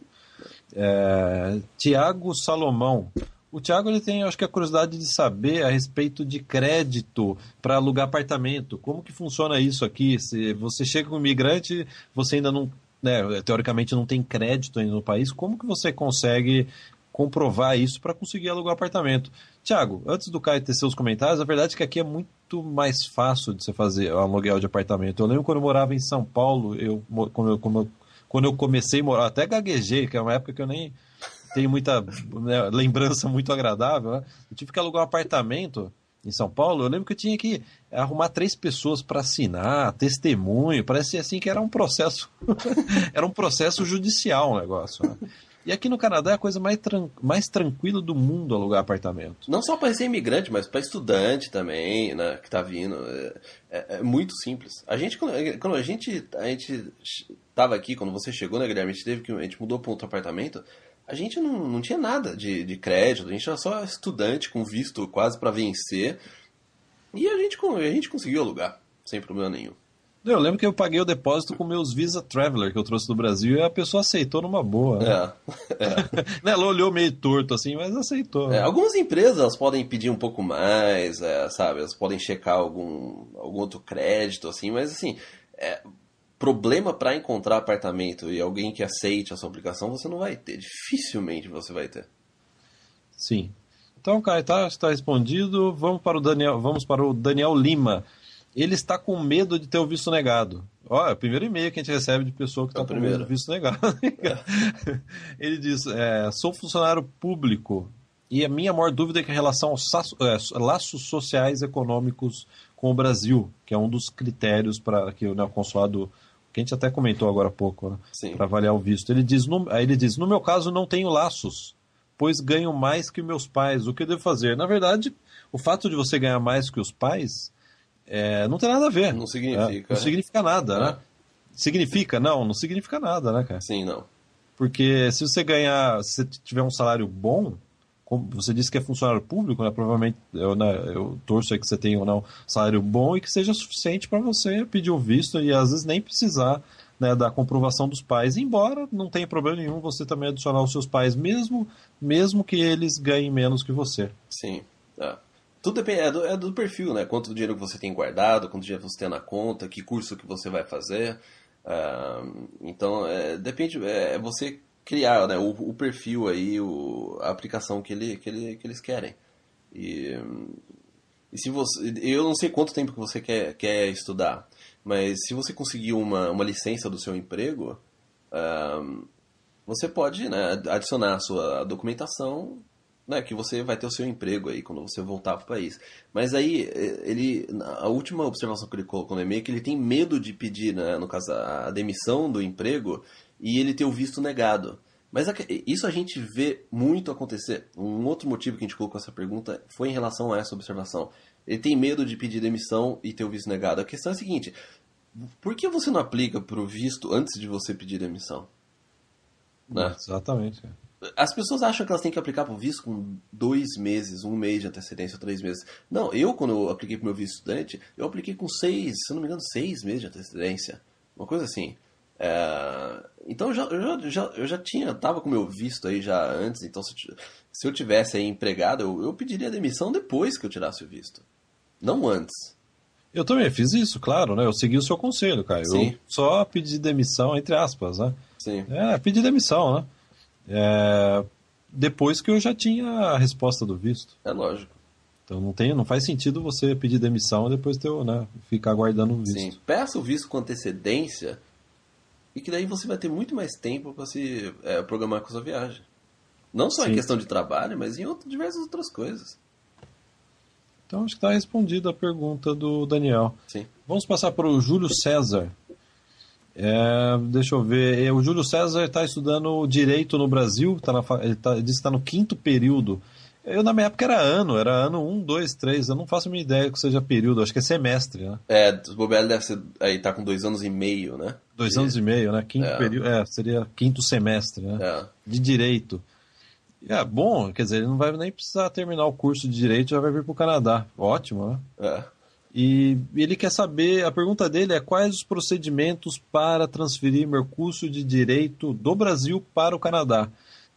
É, 0.74 1.58
Tiago 1.78 2.34
Salomão. 2.34 3.10
O 3.52 3.60
Tiago 3.60 3.88
ele 3.88 4.00
tem, 4.00 4.24
acho 4.24 4.36
que 4.36 4.44
a 4.44 4.48
curiosidade 4.48 4.98
de 4.98 5.06
saber 5.06 5.64
a 5.64 5.68
respeito 5.68 6.24
de 6.24 6.40
crédito 6.40 7.38
para 7.62 7.76
alugar 7.76 8.06
apartamento. 8.06 8.76
Como 8.78 9.02
que 9.02 9.12
funciona 9.12 9.60
isso 9.60 9.84
aqui? 9.84 10.18
Se 10.18 10.52
você 10.54 10.84
chega 10.84 11.08
com 11.08 11.14
um 11.14 11.20
imigrante, 11.20 11.86
você 12.12 12.36
ainda 12.36 12.50
não, 12.50 12.68
né, 13.04 13.42
teoricamente 13.44 13.94
não 13.94 14.06
tem 14.06 14.22
crédito 14.22 14.80
ainda 14.80 14.92
no 14.92 15.02
país, 15.02 15.30
como 15.30 15.58
que 15.58 15.66
você 15.66 15.92
consegue 15.92 16.66
comprovar 17.12 17.78
isso 17.78 18.00
para 18.00 18.12
conseguir 18.14 18.48
alugar 18.48 18.72
um 18.72 18.74
apartamento? 18.74 19.30
Tiago, 19.62 20.02
antes 20.06 20.28
do 20.28 20.40
Caio 20.40 20.60
ter 20.60 20.74
seus 20.74 20.94
comentários, 20.94 21.40
a 21.40 21.44
verdade 21.44 21.74
é 21.74 21.76
que 21.76 21.82
aqui 21.82 22.00
é 22.00 22.04
muito 22.04 22.62
mais 22.62 23.06
fácil 23.06 23.54
de 23.54 23.62
você 23.62 23.72
fazer 23.72 24.12
o 24.12 24.18
aluguel 24.18 24.58
de 24.58 24.66
apartamento. 24.66 25.22
Eu 25.22 25.26
lembro 25.26 25.44
quando 25.44 25.58
eu 25.58 25.62
morava 25.62 25.94
em 25.94 26.00
São 26.00 26.24
Paulo, 26.24 26.74
eu, 26.74 27.02
quando, 27.32 27.50
eu, 27.50 27.60
eu- 27.62 27.88
quando 28.28 28.44
eu 28.46 28.56
comecei 28.56 29.00
a 29.00 29.04
morar, 29.04 29.26
até 29.26 29.46
gaguejei, 29.46 30.06
que 30.08 30.16
é 30.16 30.20
uma 30.20 30.32
época 30.34 30.52
que 30.52 30.60
eu 30.62 30.66
nem 30.66 30.92
tenho 31.54 31.70
muita 31.70 32.00
né, 32.00 32.68
lembrança 32.72 33.28
muito 33.28 33.52
agradável. 33.52 34.10
Né? 34.10 34.24
Eu 34.50 34.56
tive 34.56 34.72
que 34.72 34.78
alugar 34.80 35.02
um 35.02 35.04
apartamento 35.04 35.92
em 36.26 36.32
São 36.32 36.48
Paulo. 36.48 36.84
Eu 36.84 36.88
lembro 36.88 37.06
que 37.06 37.12
eu 37.12 37.16
tinha 37.16 37.36
que 37.38 37.62
arrumar 37.90 38.28
três 38.28 38.54
pessoas 38.54 39.02
para 39.02 39.20
assinar, 39.20 39.92
testemunho. 39.92 40.84
Parece 40.84 41.18
assim 41.18 41.38
que 41.38 41.50
era 41.50 41.60
um 41.60 41.68
processo, 41.68 42.30
era 43.12 43.24
um 43.26 43.30
processo 43.30 43.84
judicial 43.84 44.52
o 44.52 44.60
negócio. 44.60 45.04
Né? 45.08 45.16
E 45.66 45.72
aqui 45.72 45.88
no 45.88 45.96
Canadá 45.96 46.32
é 46.32 46.34
a 46.34 46.38
coisa 46.38 46.60
mais, 46.60 46.76
tran 46.76 47.08
mais 47.22 47.46
tranquila 47.48 48.02
do 48.02 48.14
mundo 48.14 48.54
alugar 48.54 48.80
apartamento. 48.80 49.50
Não 49.50 49.62
só 49.62 49.78
para 49.78 49.94
ser 49.94 50.04
imigrante, 50.04 50.52
mas 50.52 50.66
para 50.66 50.80
estudante 50.80 51.50
também, 51.50 52.14
né, 52.14 52.36
que 52.36 52.50
tá 52.50 52.60
vindo. 52.60 52.96
É, 52.96 53.40
é- 53.70 53.86
é 53.96 54.02
muito 54.02 54.34
simples. 54.36 54.84
A 54.86 54.98
gente, 54.98 55.16
quando, 55.16 55.32
quando 55.58 55.74
a 55.74 55.80
gente 55.80 56.22
a 56.36 56.44
gente 56.48 56.92
tava 57.54 57.74
aqui, 57.74 57.96
quando 57.96 58.12
você 58.12 58.30
chegou, 58.30 58.58
né, 58.58 58.66
Guilherme, 58.66 58.90
a 58.90 58.94
gente 58.94 59.04
teve 59.06 59.22
que 59.22 59.32
a 59.32 59.40
gente 59.40 59.58
mudou 59.58 59.78
para 59.78 59.90
outro 59.90 60.06
apartamento. 60.06 60.62
A 61.06 61.14
gente 61.14 61.38
não, 61.38 61.68
não 61.68 61.80
tinha 61.80 61.98
nada 61.98 62.36
de, 62.36 62.64
de 62.64 62.76
crédito, 62.76 63.28
a 63.28 63.32
gente 63.32 63.48
era 63.48 63.58
só 63.58 63.84
estudante 63.84 64.50
com 64.50 64.64
visto 64.64 65.06
quase 65.08 65.38
para 65.38 65.50
vencer. 65.50 66.18
E 67.12 67.28
a 67.28 67.36
gente, 67.36 67.58
a 67.64 67.90
gente 67.90 68.08
conseguiu 68.08 68.42
alugar, 68.42 68.80
sem 69.04 69.20
problema 69.20 69.50
nenhum. 69.50 69.72
Eu 70.24 70.38
lembro 70.38 70.58
que 70.58 70.64
eu 70.64 70.72
paguei 70.72 70.98
o 70.98 71.04
depósito 71.04 71.54
com 71.54 71.64
meus 71.64 71.92
Visa 71.92 72.22
Traveler 72.22 72.72
que 72.72 72.78
eu 72.78 72.82
trouxe 72.82 73.06
do 73.06 73.14
Brasil 73.14 73.58
e 73.58 73.62
a 73.62 73.68
pessoa 73.68 74.00
aceitou 74.00 74.40
numa 74.40 74.62
boa. 74.62 74.98
Né? 74.98 75.32
É. 75.78 76.24
Né, 76.42 76.52
Ela 76.52 76.66
olhou 76.66 76.90
meio 76.90 77.12
torto 77.12 77.52
assim, 77.52 77.76
mas 77.76 77.94
aceitou. 77.94 78.50
É, 78.50 78.60
algumas 78.60 78.94
empresas 78.94 79.38
elas 79.38 79.56
podem 79.56 79.86
pedir 79.86 80.08
um 80.08 80.16
pouco 80.16 80.42
mais, 80.42 81.20
é, 81.20 81.48
sabe? 81.50 81.80
Elas 81.80 81.94
podem 81.94 82.18
checar 82.18 82.56
algum, 82.56 83.26
algum 83.36 83.58
outro 83.58 83.80
crédito, 83.80 84.48
assim, 84.48 84.70
mas 84.70 84.90
assim, 84.90 85.18
é, 85.58 85.82
problema 86.38 86.92
para 86.92 87.16
encontrar 87.16 87.58
apartamento 87.58 88.30
e 88.30 88.40
alguém 88.40 88.72
que 88.72 88.82
aceite 88.82 89.32
a 89.32 89.36
sua 89.36 89.48
aplicação 89.48 89.90
você 89.90 90.08
não 90.08 90.18
vai 90.18 90.36
ter. 90.36 90.58
Dificilmente 90.58 91.48
você 91.48 91.72
vai 91.72 91.88
ter. 91.88 92.06
Sim. 93.16 93.52
Então, 94.00 94.20
Caio, 94.20 94.44
tá, 94.44 94.66
está 94.66 94.90
respondido. 94.90 95.72
Vamos 95.72 96.02
para 96.02 96.18
o 96.18 96.20
Daniel, 96.20 96.60
vamos 96.60 96.84
para 96.84 97.04
o 97.04 97.14
Daniel 97.14 97.54
Lima. 97.54 98.04
Ele 98.54 98.74
está 98.74 98.98
com 98.98 99.18
medo 99.18 99.58
de 99.58 99.66
ter 99.66 99.78
o 99.78 99.86
visto 99.86 100.10
negado. 100.10 100.64
Olha, 100.88 101.10
é 101.10 101.12
o 101.14 101.16
primeiro 101.16 101.44
e-mail 101.44 101.72
que 101.72 101.80
a 101.80 101.82
gente 101.82 101.92
recebe 101.92 102.24
de 102.24 102.32
pessoa 102.32 102.68
que 102.68 102.78
É 102.78 102.80
está 102.80 102.82
o 102.82 102.96
com 102.96 103.02
medo 103.02 103.18
do 103.18 103.26
visto 103.26 103.50
negado. 103.50 103.78
Ele 105.40 105.58
diz: 105.58 105.86
é, 105.86 106.30
sou 106.30 106.52
funcionário 106.52 107.02
público 107.18 107.90
e 108.30 108.44
a 108.44 108.48
minha 108.48 108.72
maior 108.72 108.90
dúvida 108.90 109.20
é 109.20 109.22
com 109.22 109.32
relação 109.32 109.70
aos 109.70 109.84
é, 110.20 110.58
laços 110.58 111.08
sociais 111.08 111.62
e 111.62 111.64
econômicos 111.64 112.46
com 112.76 112.90
o 112.90 112.94
Brasil, 112.94 113.50
que 113.64 113.72
é 113.72 113.78
um 113.78 113.88
dos 113.88 114.08
critérios 114.08 114.78
para 114.78 115.12
que 115.12 115.26
né, 115.34 115.42
o 115.42 115.48
consulado, 115.48 116.10
que 116.54 116.60
a 116.60 116.62
gente 116.62 116.72
até 116.72 116.88
comentou 116.88 117.28
agora 117.28 117.48
há 117.48 117.52
pouco, 117.52 117.90
né, 117.90 117.98
para 118.36 118.46
avaliar 118.46 118.72
o 118.72 118.78
visto. 118.78 119.10
Ele 119.10 119.22
diz, 119.24 119.44
no, 119.46 119.68
aí 119.70 119.82
ele 119.82 119.96
diz: 119.96 120.16
no 120.16 120.26
meu 120.26 120.40
caso 120.40 120.70
não 120.70 120.86
tenho 120.86 121.08
laços, 121.10 121.74
pois 122.16 122.38
ganho 122.40 122.72
mais 122.72 123.10
que 123.10 123.20
meus 123.20 123.46
pais. 123.46 123.86
O 123.88 123.92
que 123.92 124.04
eu 124.04 124.06
devo 124.06 124.20
fazer? 124.20 124.56
Na 124.56 124.64
verdade, 124.64 125.12
o 125.52 125.58
fato 125.58 125.90
de 125.90 125.96
você 125.96 126.16
ganhar 126.18 126.38
mais 126.38 126.70
que 126.70 126.78
os 126.80 126.92
pais 126.92 127.52
é, 128.06 128.46
não 128.46 128.56
tem 128.56 128.68
nada 128.68 128.86
a 128.86 128.90
ver. 128.90 129.12
Não 129.12 129.26
significa, 129.26 129.72
É, 129.72 129.80
não 129.90 129.96
né? 129.96 129.96
significa 129.96 130.42
nada, 130.42 130.74
É. 130.74 130.78
né? 130.80 130.96
Significa? 131.52 132.20
Não, 132.20 132.44
não 132.44 132.54
significa 132.54 132.98
nada, 133.00 133.32
né, 133.32 133.44
cara? 133.44 133.60
Sim, 133.60 133.84
não. 133.84 134.04
Porque 134.56 135.10
se 135.10 135.26
você 135.26 135.42
ganhar, 135.42 136.02
se 136.04 136.12
você 136.22 136.24
tiver 136.44 136.62
um 136.62 136.70
salário 136.70 137.06
bom, 137.08 137.54
você 138.18 138.52
disse 138.52 138.70
que 138.70 138.78
é 138.78 138.80
funcionário 138.80 139.20
público, 139.20 139.62
né? 139.62 139.70
Provavelmente 139.70 140.16
eu, 140.32 140.54
né, 140.54 140.74
eu 140.94 141.18
torço 141.26 141.52
aí 141.52 141.60
que 141.60 141.66
você 141.66 141.76
tenha 141.76 141.98
ou 141.98 142.04
não 142.04 142.18
um 142.18 142.22
salário 142.46 142.80
bom 142.82 143.16
e 143.16 143.20
que 143.20 143.30
seja 143.30 143.54
suficiente 143.54 144.08
para 144.08 144.20
você 144.20 144.64
pedir 144.64 144.90
o 144.90 144.98
visto 144.98 145.40
e 145.40 145.52
às 145.52 145.70
vezes 145.70 145.84
nem 145.84 146.00
precisar 146.00 146.62
né, 146.98 147.14
da 147.14 147.30
comprovação 147.30 147.88
dos 147.88 148.00
pais, 148.00 148.36
embora 148.36 148.88
não 148.92 149.10
tenha 149.10 149.26
problema 149.26 149.58
nenhum 149.58 149.80
você 149.80 150.06
também 150.06 150.28
adicionar 150.28 150.62
os 150.62 150.72
seus 150.72 150.86
pais, 150.86 151.14
mesmo, 151.14 151.66
mesmo 152.00 152.44
que 152.44 152.56
eles 152.56 152.98
ganhem 152.98 153.30
menos 153.30 153.62
que 153.62 153.72
você. 153.72 154.10
Sim. 154.30 154.62
É. 154.98 155.16
Tudo 155.62 155.76
depende 155.76 156.00
é 156.00 156.10
do, 156.10 156.26
é 156.26 156.36
do 156.36 156.52
perfil, 156.52 156.92
né? 156.92 157.06
Quanto 157.06 157.32
dinheiro 157.32 157.56
você 157.56 157.78
tem 157.78 157.92
guardado, 157.92 158.48
quanto 158.48 158.64
dinheiro 158.64 158.86
você 158.86 158.98
tem 158.98 159.08
na 159.08 159.20
conta, 159.20 159.66
que 159.66 159.82
curso 159.82 160.16
que 160.16 160.26
você 160.26 160.50
vai 160.50 160.62
fazer. 160.62 161.18
Ah, 161.64 162.22
então, 162.60 163.06
é, 163.06 163.38
depende, 163.38 163.82
é 163.84 164.18
você 164.18 164.60
criar 164.84 165.26
né, 165.26 165.38
o, 165.38 165.50
o 165.50 165.74
perfil 165.74 166.28
aí, 166.28 166.60
o, 166.60 167.18
a 167.20 167.30
aplicação 167.30 167.80
que, 167.80 167.92
ele, 167.92 168.16
que, 168.16 168.28
ele, 168.28 168.56
que 168.56 168.66
eles 168.66 168.80
querem. 168.80 169.14
E, 169.72 170.16
e 171.32 171.38
se 171.38 171.50
você. 171.50 171.92
Eu 172.02 172.22
não 172.22 172.34
sei 172.34 172.48
quanto 172.48 172.74
tempo 172.74 172.92
que 172.92 172.98
você 172.98 173.20
quer, 173.20 173.54
quer 173.54 173.88
estudar, 173.88 174.48
mas 174.84 175.18
se 175.26 175.34
você 175.34 175.52
conseguir 175.52 175.92
uma, 175.92 176.30
uma 176.30 176.44
licença 176.44 176.90
do 176.90 177.00
seu 177.00 177.16
emprego, 177.16 177.78
ah, 178.30 178.80
você 179.66 179.88
pode 179.88 180.28
né, 180.28 180.62
adicionar 180.68 181.14
a 181.14 181.20
sua 181.20 181.64
documentação 181.64 182.62
né, 183.06 183.20
que 183.22 183.34
você 183.34 183.62
vai 183.62 183.76
ter 183.76 183.86
o 183.86 183.90
seu 183.90 184.06
emprego 184.06 184.48
aí 184.48 184.62
quando 184.62 184.82
você 184.82 185.02
voltar 185.02 185.36
para 185.36 185.44
o 185.44 185.48
país. 185.48 185.78
Mas 186.12 186.34
aí, 186.34 186.70
ele, 187.04 187.46
a 187.78 187.88
última 187.88 188.24
observação 188.24 188.68
que 188.68 188.76
ele 188.76 188.84
colocou 188.84 189.16
no 189.16 189.22
e-mail 189.22 189.40
é 189.40 189.42
que 189.42 189.50
ele 189.50 189.60
tem 189.60 189.76
medo 189.76 190.18
de 190.18 190.32
pedir, 190.32 190.74
né, 190.74 190.98
no 190.98 191.06
caso, 191.06 191.32
a 191.32 191.70
demissão 191.70 192.30
do 192.30 192.40
emprego 192.40 193.04
e 193.40 193.58
ele 193.58 193.74
ter 193.74 193.84
o 193.84 193.92
visto 193.92 194.20
negado. 194.20 194.78
Mas 195.10 195.28
isso 195.64 195.86
a 195.86 195.90
gente 195.92 196.18
vê 196.18 196.64
muito 196.72 197.10
acontecer. 197.10 197.68
Um 197.76 198.04
outro 198.04 198.28
motivo 198.28 198.56
que 198.56 198.64
a 198.64 198.66
gente 198.66 198.76
colocou 198.76 199.00
essa 199.00 199.12
pergunta 199.12 199.62
foi 199.68 199.88
em 199.88 199.92
relação 199.92 200.32
a 200.32 200.38
essa 200.38 200.56
observação. 200.56 201.10
Ele 201.46 201.58
tem 201.58 201.76
medo 201.76 202.04
de 202.04 202.16
pedir 202.16 202.40
demissão 202.40 202.98
e 203.00 203.12
ter 203.12 203.22
o 203.22 203.30
visto 203.30 203.48
negado. 203.48 203.80
A 203.80 203.84
questão 203.84 204.10
é 204.10 204.14
a 204.14 204.18
seguinte: 204.18 204.52
por 205.40 205.54
que 205.54 205.68
você 205.68 205.88
não 205.88 206.00
aplica 206.00 206.40
para 206.40 206.60
o 206.60 206.66
visto 206.66 207.12
antes 207.12 207.40
de 207.40 207.46
você 207.46 207.72
pedir 207.72 207.98
demissão? 207.98 208.48
Né? 209.68 209.94
Exatamente. 209.96 210.62
As 211.16 211.32
pessoas 211.34 211.62
acham 211.62 211.84
que 211.84 211.92
elas 211.92 212.02
têm 212.02 212.10
que 212.10 212.18
aplicar 212.18 212.44
para 212.44 212.54
o 212.54 212.58
visto 212.58 212.82
com 212.82 213.16
dois 213.30 213.76
meses, 213.78 214.24
um 214.24 214.34
mês 214.34 214.62
de 214.62 214.68
antecedência, 214.68 215.16
ou 215.16 215.20
três 215.20 215.42
meses. 215.42 215.64
Não, 215.90 216.12
eu, 216.12 216.34
quando 216.34 216.50
eu 216.50 216.70
apliquei 216.70 216.96
para 216.96 217.04
o 217.04 217.06
meu 217.06 217.14
visto 217.14 217.34
estudante, 217.34 217.80
eu 217.96 218.06
apliquei 218.06 218.34
com 218.34 218.48
seis, 218.48 218.94
se 219.06 219.12
não 219.12 219.20
me 219.20 219.26
engano, 219.26 219.42
seis 219.52 219.84
meses 219.84 220.00
de 220.00 220.06
antecedência. 220.08 220.82
Uma 221.16 221.26
coisa 221.26 221.44
assim. 221.44 221.76
É, 222.18 223.04
Então 223.26 223.48
eu 223.48 223.54
já, 223.54 223.62
eu 223.64 224.10
já, 224.10 224.24
eu 224.36 224.46
já 224.46 224.58
tinha, 224.58 224.94
tava 224.94 225.20
com 225.20 225.28
o 225.28 225.32
meu 225.32 225.48
visto 225.48 225.88
aí 225.88 226.00
já 226.00 226.24
antes, 226.30 226.62
então 226.62 226.82
se, 226.82 226.94
se 227.52 227.66
eu 227.66 227.72
tivesse 227.72 228.16
aí 228.16 228.24
empregado, 228.24 228.82
eu, 228.82 229.02
eu 229.02 229.14
pediria 229.14 229.50
demissão 229.50 229.90
depois 229.90 230.38
que 230.38 230.46
eu 230.46 230.50
tirasse 230.50 230.84
o 230.84 230.88
visto. 230.88 231.22
Não 231.80 232.08
antes. 232.08 232.54
Eu 233.12 233.24
também 233.24 233.48
fiz 233.50 233.72
isso, 233.72 234.00
claro, 234.00 234.34
né? 234.34 234.44
Eu 234.44 234.52
segui 234.52 234.76
o 234.76 234.82
seu 234.82 234.96
conselho, 234.96 235.44
Caio. 235.44 235.66
Sim. 235.66 235.90
Eu 235.92 235.98
só 236.08 236.44
pedi 236.44 236.78
demissão, 236.78 237.36
entre 237.36 237.54
aspas, 237.54 237.98
né? 237.98 238.12
Sim. 238.38 238.64
É, 238.68 238.98
pedi 238.98 239.22
demissão, 239.22 239.76
né? 239.76 239.84
É, 240.48 241.24
depois 241.68 242.20
que 242.20 242.30
eu 242.30 242.40
já 242.40 242.54
tinha 242.54 242.86
a 242.86 243.18
resposta 243.18 243.64
do 243.64 243.76
visto. 243.76 244.16
É 244.24 244.32
lógico. 244.32 244.72
Então 245.24 245.40
não 245.40 245.52
tem, 245.52 245.74
não 245.74 245.84
faz 245.84 246.04
sentido 246.04 246.42
você 246.42 246.74
pedir 246.74 246.98
demissão 246.98 247.46
e 247.46 247.50
depois 247.50 247.76
ter, 247.78 247.90
né, 248.04 248.26
ficar 248.50 248.72
aguardando 248.72 249.14
o 249.14 249.18
visto. 249.18 249.38
Sim, 249.38 249.58
peça 249.64 249.98
o 249.98 250.02
visto 250.02 250.28
com 250.28 250.38
antecedência 250.38 251.38
e 252.34 252.40
que 252.40 252.50
daí 252.50 252.66
você 252.66 252.86
vai 252.86 252.98
ter 252.98 253.08
muito 253.08 253.34
mais 253.34 253.52
tempo 253.52 253.92
para 253.92 254.06
se 254.06 254.52
é, 254.62 254.82
programar 254.82 255.20
com 255.20 255.28
a 255.28 255.30
sua 255.30 255.40
viagem. 255.40 255.82
Não 256.52 256.70
só 256.70 256.84
Sim. 256.84 256.92
em 256.92 256.94
questão 256.94 257.16
de 257.16 257.26
trabalho, 257.26 257.78
mas 257.78 257.98
em 257.98 258.06
outro, 258.06 258.28
diversas 258.28 258.62
outras 258.62 258.90
coisas. 258.90 259.38
Então 260.86 261.04
acho 261.04 261.14
que 261.14 261.18
está 261.18 261.32
respondida 261.32 261.90
a 261.90 261.94
pergunta 261.94 262.54
do 262.54 262.86
Daniel. 262.86 263.34
Sim. 263.46 263.66
Vamos 263.86 264.06
passar 264.06 264.32
para 264.32 264.48
o 264.48 264.60
Júlio 264.60 264.88
César. 264.94 265.50
É, 266.54 267.18
deixa 267.30 267.54
eu 267.54 267.62
ver. 267.62 268.04
É, 268.04 268.12
o 268.12 268.22
Júlio 268.22 268.44
César 268.44 268.84
está 268.84 269.04
estudando 269.04 269.66
direito 269.66 270.16
no 270.16 270.28
Brasil. 270.28 270.78
Tá 270.80 270.92
na, 270.92 271.02
ele, 271.22 271.34
tá, 271.34 271.52
ele 271.52 271.62
disse 271.62 271.78
que 271.78 271.88
está 271.88 271.90
no 271.90 272.00
quinto 272.00 272.36
período. 272.36 273.02
Eu, 273.44 273.62
na 273.62 273.72
minha 273.72 273.86
época, 273.86 274.04
era 274.04 274.18
ano. 274.18 274.56
Era 274.56 274.86
ano 274.86 275.06
1, 275.06 275.20
2, 275.22 275.54
3. 275.54 275.88
Eu 275.88 275.94
não 275.94 276.06
faço 276.06 276.28
a 276.28 276.30
minha 276.30 276.42
ideia 276.42 276.70
que 276.70 276.78
seja 276.78 277.00
período. 277.00 277.42
Acho 277.42 277.52
que 277.52 277.58
é 277.58 277.62
semestre, 277.62 278.24
né? 278.24 278.38
É, 278.48 278.70
o 278.88 278.94
Bobel 278.94 279.28
deve 279.28 279.44
ser. 279.44 279.60
Aí 279.78 279.98
tá 279.98 280.12
com 280.12 280.24
dois 280.24 280.44
anos 280.44 280.62
e 280.62 280.70
meio, 280.70 281.18
né? 281.18 281.34
Dois 281.56 281.76
anos 281.76 281.96
e 281.96 282.00
meio, 282.00 282.32
né? 282.32 282.44
Quinto 282.46 282.66
é. 282.66 282.78
período. 282.78 283.06
É, 283.06 283.26
seria 283.26 283.66
quinto 283.76 284.00
semestre, 284.02 284.64
né? 284.64 284.78
É. 284.80 285.04
De 285.26 285.38
direito. 285.38 286.02
É 286.88 287.02
bom, 287.02 287.50
quer 287.50 287.62
dizer, 287.62 287.76
ele 287.78 287.86
não 287.86 287.96
vai 287.96 288.12
nem 288.12 288.30
precisar 288.30 288.68
terminar 288.68 289.06
o 289.06 289.12
curso 289.12 289.48
de 289.48 289.54
direito, 289.54 289.90
já 289.90 290.00
vai 290.00 290.12
vir 290.12 290.22
para 290.22 290.32
o 290.32 290.34
Canadá. 290.34 290.86
Ótimo, 290.98 291.48
né? 291.48 291.58
É. 291.78 292.04
E 292.54 292.98
ele 293.16 293.34
quer 293.34 293.50
saber, 293.50 294.04
a 294.04 294.12
pergunta 294.12 294.48
dele 294.48 294.74
é 294.74 294.80
quais 294.80 295.14
os 295.14 295.24
procedimentos 295.24 296.18
para 296.30 296.68
transferir 296.68 297.26
meu 297.26 297.44
curso 297.44 297.88
de 297.90 298.04
direito 298.04 298.72
do 298.72 298.94
Brasil 298.94 299.44
para 299.52 299.74
o 299.74 299.78
Canadá. 299.78 300.28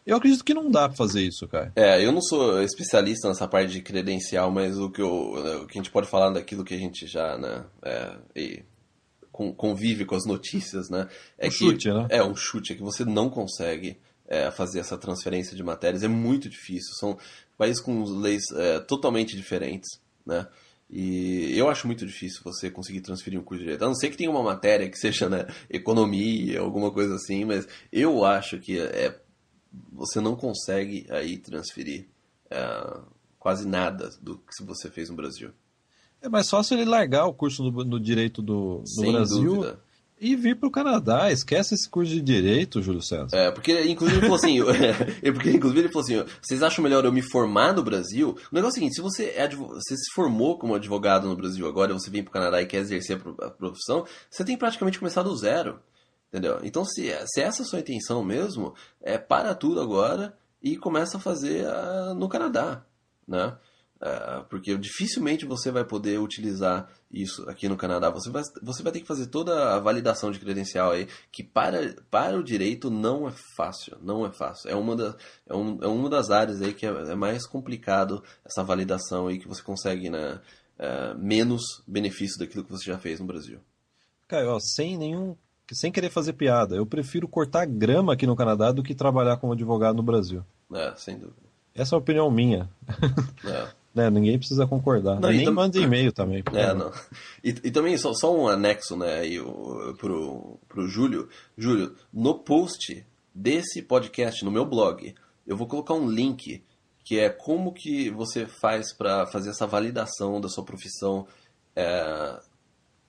Eu 0.08 0.16
acredito 0.16 0.42
que 0.42 0.54
não 0.54 0.70
dá 0.70 0.88
para 0.88 0.96
fazer 0.96 1.20
isso, 1.20 1.46
cara. 1.46 1.70
É, 1.76 2.02
eu 2.02 2.10
não 2.10 2.22
sou 2.22 2.62
especialista 2.62 3.28
nessa 3.28 3.46
parte 3.46 3.72
de 3.72 3.82
credencial, 3.82 4.50
mas 4.50 4.78
o 4.78 4.88
que, 4.88 5.02
eu, 5.02 5.34
o 5.62 5.66
que 5.66 5.78
a 5.78 5.82
gente 5.82 5.90
pode 5.90 6.08
falar 6.08 6.30
daquilo 6.30 6.64
que 6.64 6.72
a 6.72 6.78
gente 6.78 7.06
já, 7.06 7.36
né, 7.36 7.66
é, 7.82 8.62
convive 9.30 10.06
com 10.06 10.14
as 10.14 10.24
notícias, 10.24 10.88
né? 10.88 11.08
É 11.36 11.48
um 11.48 11.50
que, 11.50 11.56
chute, 11.56 11.88
né? 11.92 12.06
É, 12.08 12.24
um 12.24 12.34
chute, 12.34 12.72
é 12.72 12.76
que 12.76 12.82
você 12.82 13.04
não 13.04 13.28
consegue 13.28 13.98
é, 14.26 14.50
fazer 14.50 14.80
essa 14.80 14.96
transferência 14.96 15.54
de 15.54 15.62
matérias. 15.62 16.02
É 16.02 16.08
muito 16.08 16.48
difícil. 16.48 16.94
São 16.94 17.18
países 17.58 17.82
com 17.82 18.02
leis 18.04 18.44
é, 18.56 18.80
totalmente 18.80 19.36
diferentes, 19.36 20.00
né? 20.24 20.46
E 20.90 21.52
eu 21.54 21.68
acho 21.68 21.86
muito 21.86 22.06
difícil 22.06 22.40
você 22.42 22.70
conseguir 22.70 23.02
transferir 23.02 23.38
um 23.38 23.44
curso 23.44 23.58
de 23.58 23.64
direito. 23.66 23.84
A 23.84 23.88
não 23.88 23.94
ser 23.94 24.08
que 24.08 24.16
tenha 24.16 24.30
uma 24.30 24.42
matéria 24.42 24.88
que 24.88 24.96
seja 24.96 25.28
né, 25.28 25.46
economia, 25.68 26.60
alguma 26.60 26.90
coisa 26.90 27.14
assim, 27.14 27.44
mas 27.44 27.68
eu 27.92 28.24
acho 28.24 28.58
que 28.58 28.80
é, 28.80 29.14
você 29.92 30.20
não 30.20 30.36
consegue 30.36 31.06
aí 31.10 31.38
transferir 31.38 32.06
é, 32.50 33.00
quase 33.38 33.66
nada 33.66 34.10
do 34.20 34.38
que 34.38 34.64
você 34.64 34.90
fez 34.90 35.10
no 35.10 35.16
Brasil. 35.16 35.50
É 36.20 36.28
mais 36.28 36.48
fácil 36.48 36.76
ele 36.76 36.84
largar 36.84 37.26
o 37.26 37.34
curso 37.34 37.62
no, 37.62 37.84
no 37.84 38.00
direito 38.00 38.42
do, 38.42 38.82
do 38.96 39.12
Brasil 39.12 39.54
dúvida 39.54 39.88
e 40.20 40.34
vir 40.36 40.56
para 40.56 40.68
o 40.68 40.72
Canadá. 40.72 41.30
Esquece 41.30 41.74
esse 41.74 41.88
curso 41.88 42.12
de 42.12 42.20
direito, 42.20 42.82
Júlio 42.82 43.02
César. 43.02 43.36
É, 43.36 43.50
porque 43.50 43.84
inclusive 43.84 44.18
ele 44.18 44.26
falou 44.26 44.36
assim, 44.36 44.58
é, 45.22 45.32
porque 45.32 45.50
inclusive 45.50 45.80
ele 45.80 45.92
falou 45.92 46.04
assim, 46.04 46.24
vocês 46.42 46.62
acham 46.62 46.82
melhor 46.82 47.04
eu 47.04 47.12
me 47.12 47.22
formar 47.22 47.72
no 47.72 47.82
Brasil? 47.82 48.36
O 48.50 48.54
negócio 48.54 48.66
é 48.66 48.68
o 48.68 48.74
seguinte, 48.74 48.94
se 48.94 49.00
você, 49.00 49.26
é, 49.36 49.48
você 49.48 49.96
se 49.96 50.12
formou 50.14 50.58
como 50.58 50.74
advogado 50.74 51.28
no 51.28 51.36
Brasil 51.36 51.66
agora, 51.66 51.92
você 51.92 52.10
vem 52.10 52.22
para 52.22 52.30
o 52.30 52.32
Canadá 52.32 52.60
e 52.60 52.66
quer 52.66 52.78
exercer 52.78 53.20
a 53.40 53.50
profissão, 53.50 54.04
você 54.30 54.44
tem 54.44 54.56
praticamente 54.56 54.98
começar 54.98 55.22
do 55.22 55.36
zero. 55.36 55.80
Entendeu? 56.28 56.60
Então, 56.62 56.84
se, 56.84 57.10
se 57.26 57.40
essa 57.40 57.62
é 57.62 57.64
a 57.64 57.66
sua 57.66 57.80
intenção 57.80 58.22
mesmo, 58.22 58.74
é 59.00 59.16
para 59.16 59.54
tudo 59.54 59.80
agora 59.80 60.36
e 60.62 60.76
começa 60.76 61.16
a 61.16 61.20
fazer 61.20 61.66
uh, 61.66 62.14
no 62.14 62.28
Canadá, 62.28 62.84
né? 63.26 63.56
Uh, 64.00 64.44
porque 64.48 64.78
dificilmente 64.78 65.44
você 65.44 65.72
vai 65.72 65.84
poder 65.84 66.20
utilizar 66.20 66.88
isso 67.10 67.48
aqui 67.50 67.68
no 67.68 67.76
Canadá. 67.76 68.10
Você 68.10 68.30
vai, 68.30 68.42
você 68.62 68.80
vai 68.82 68.92
ter 68.92 69.00
que 69.00 69.06
fazer 69.06 69.26
toda 69.26 69.74
a 69.74 69.80
validação 69.80 70.30
de 70.30 70.38
credencial 70.38 70.92
aí, 70.92 71.08
que 71.32 71.42
para, 71.42 71.96
para 72.08 72.38
o 72.38 72.44
direito 72.44 72.90
não 72.90 73.26
é 73.26 73.32
fácil. 73.56 73.98
Não 74.00 74.24
é 74.24 74.30
fácil. 74.30 74.70
É 74.70 74.74
uma, 74.76 74.94
da, 74.94 75.16
é, 75.48 75.54
um, 75.54 75.78
é 75.82 75.88
uma 75.88 76.08
das 76.08 76.30
áreas 76.30 76.62
aí 76.62 76.72
que 76.72 76.86
é, 76.86 76.90
é 76.90 77.14
mais 77.16 77.44
complicado 77.44 78.22
essa 78.44 78.62
validação 78.62 79.26
aí, 79.26 79.38
que 79.40 79.48
você 79.48 79.62
consegue 79.62 80.08
né, 80.08 80.40
uh, 80.78 81.18
menos 81.18 81.82
benefício 81.86 82.38
daquilo 82.38 82.64
que 82.64 82.70
você 82.70 82.84
já 82.84 82.98
fez 82.98 83.18
no 83.18 83.26
Brasil. 83.26 83.58
Caio, 84.28 84.60
sem 84.60 84.96
nenhum. 84.96 85.36
Sem 85.72 85.92
querer 85.92 86.10
fazer 86.10 86.32
piada, 86.32 86.76
eu 86.76 86.86
prefiro 86.86 87.28
cortar 87.28 87.66
grama 87.66 88.14
aqui 88.14 88.26
no 88.26 88.36
Canadá 88.36 88.72
do 88.72 88.82
que 88.82 88.94
trabalhar 88.94 89.36
como 89.36 89.52
advogado 89.52 89.96
no 89.96 90.02
Brasil. 90.02 90.42
É, 90.72 90.94
sem 90.96 91.18
dúvida. 91.18 91.48
Essa 91.74 91.94
é 91.94 91.96
a 91.96 91.98
opinião 91.98 92.30
minha. 92.30 92.68
É. 93.44 93.68
né, 93.94 94.10
ninguém 94.10 94.38
precisa 94.38 94.66
concordar. 94.66 95.20
Não, 95.20 95.30
nem 95.30 95.44
tam... 95.44 95.54
manda 95.54 95.78
e-mail 95.78 96.12
também. 96.12 96.42
É, 96.54 96.72
não. 96.74 96.90
E, 97.44 97.50
e, 97.50 97.70
também, 97.70 97.96
só, 97.96 98.12
só 98.14 98.34
um 98.34 98.48
anexo 98.48 98.96
né, 98.96 99.20
aí, 99.20 99.38
o, 99.40 99.94
pro, 99.98 100.58
pro 100.68 100.88
Júlio. 100.88 101.28
Júlio, 101.56 101.94
no 102.12 102.34
post 102.34 103.04
desse 103.34 103.82
podcast, 103.82 104.44
no 104.44 104.50
meu 104.50 104.64
blog, 104.64 105.14
eu 105.46 105.56
vou 105.56 105.66
colocar 105.66 105.94
um 105.94 106.10
link 106.10 106.62
que 107.04 107.18
é 107.18 107.30
como 107.30 107.72
que 107.72 108.10
você 108.10 108.46
faz 108.46 108.92
para 108.92 109.26
fazer 109.26 109.50
essa 109.50 109.66
validação 109.66 110.40
da 110.40 110.48
sua 110.48 110.64
profissão 110.64 111.26
é, 111.74 112.38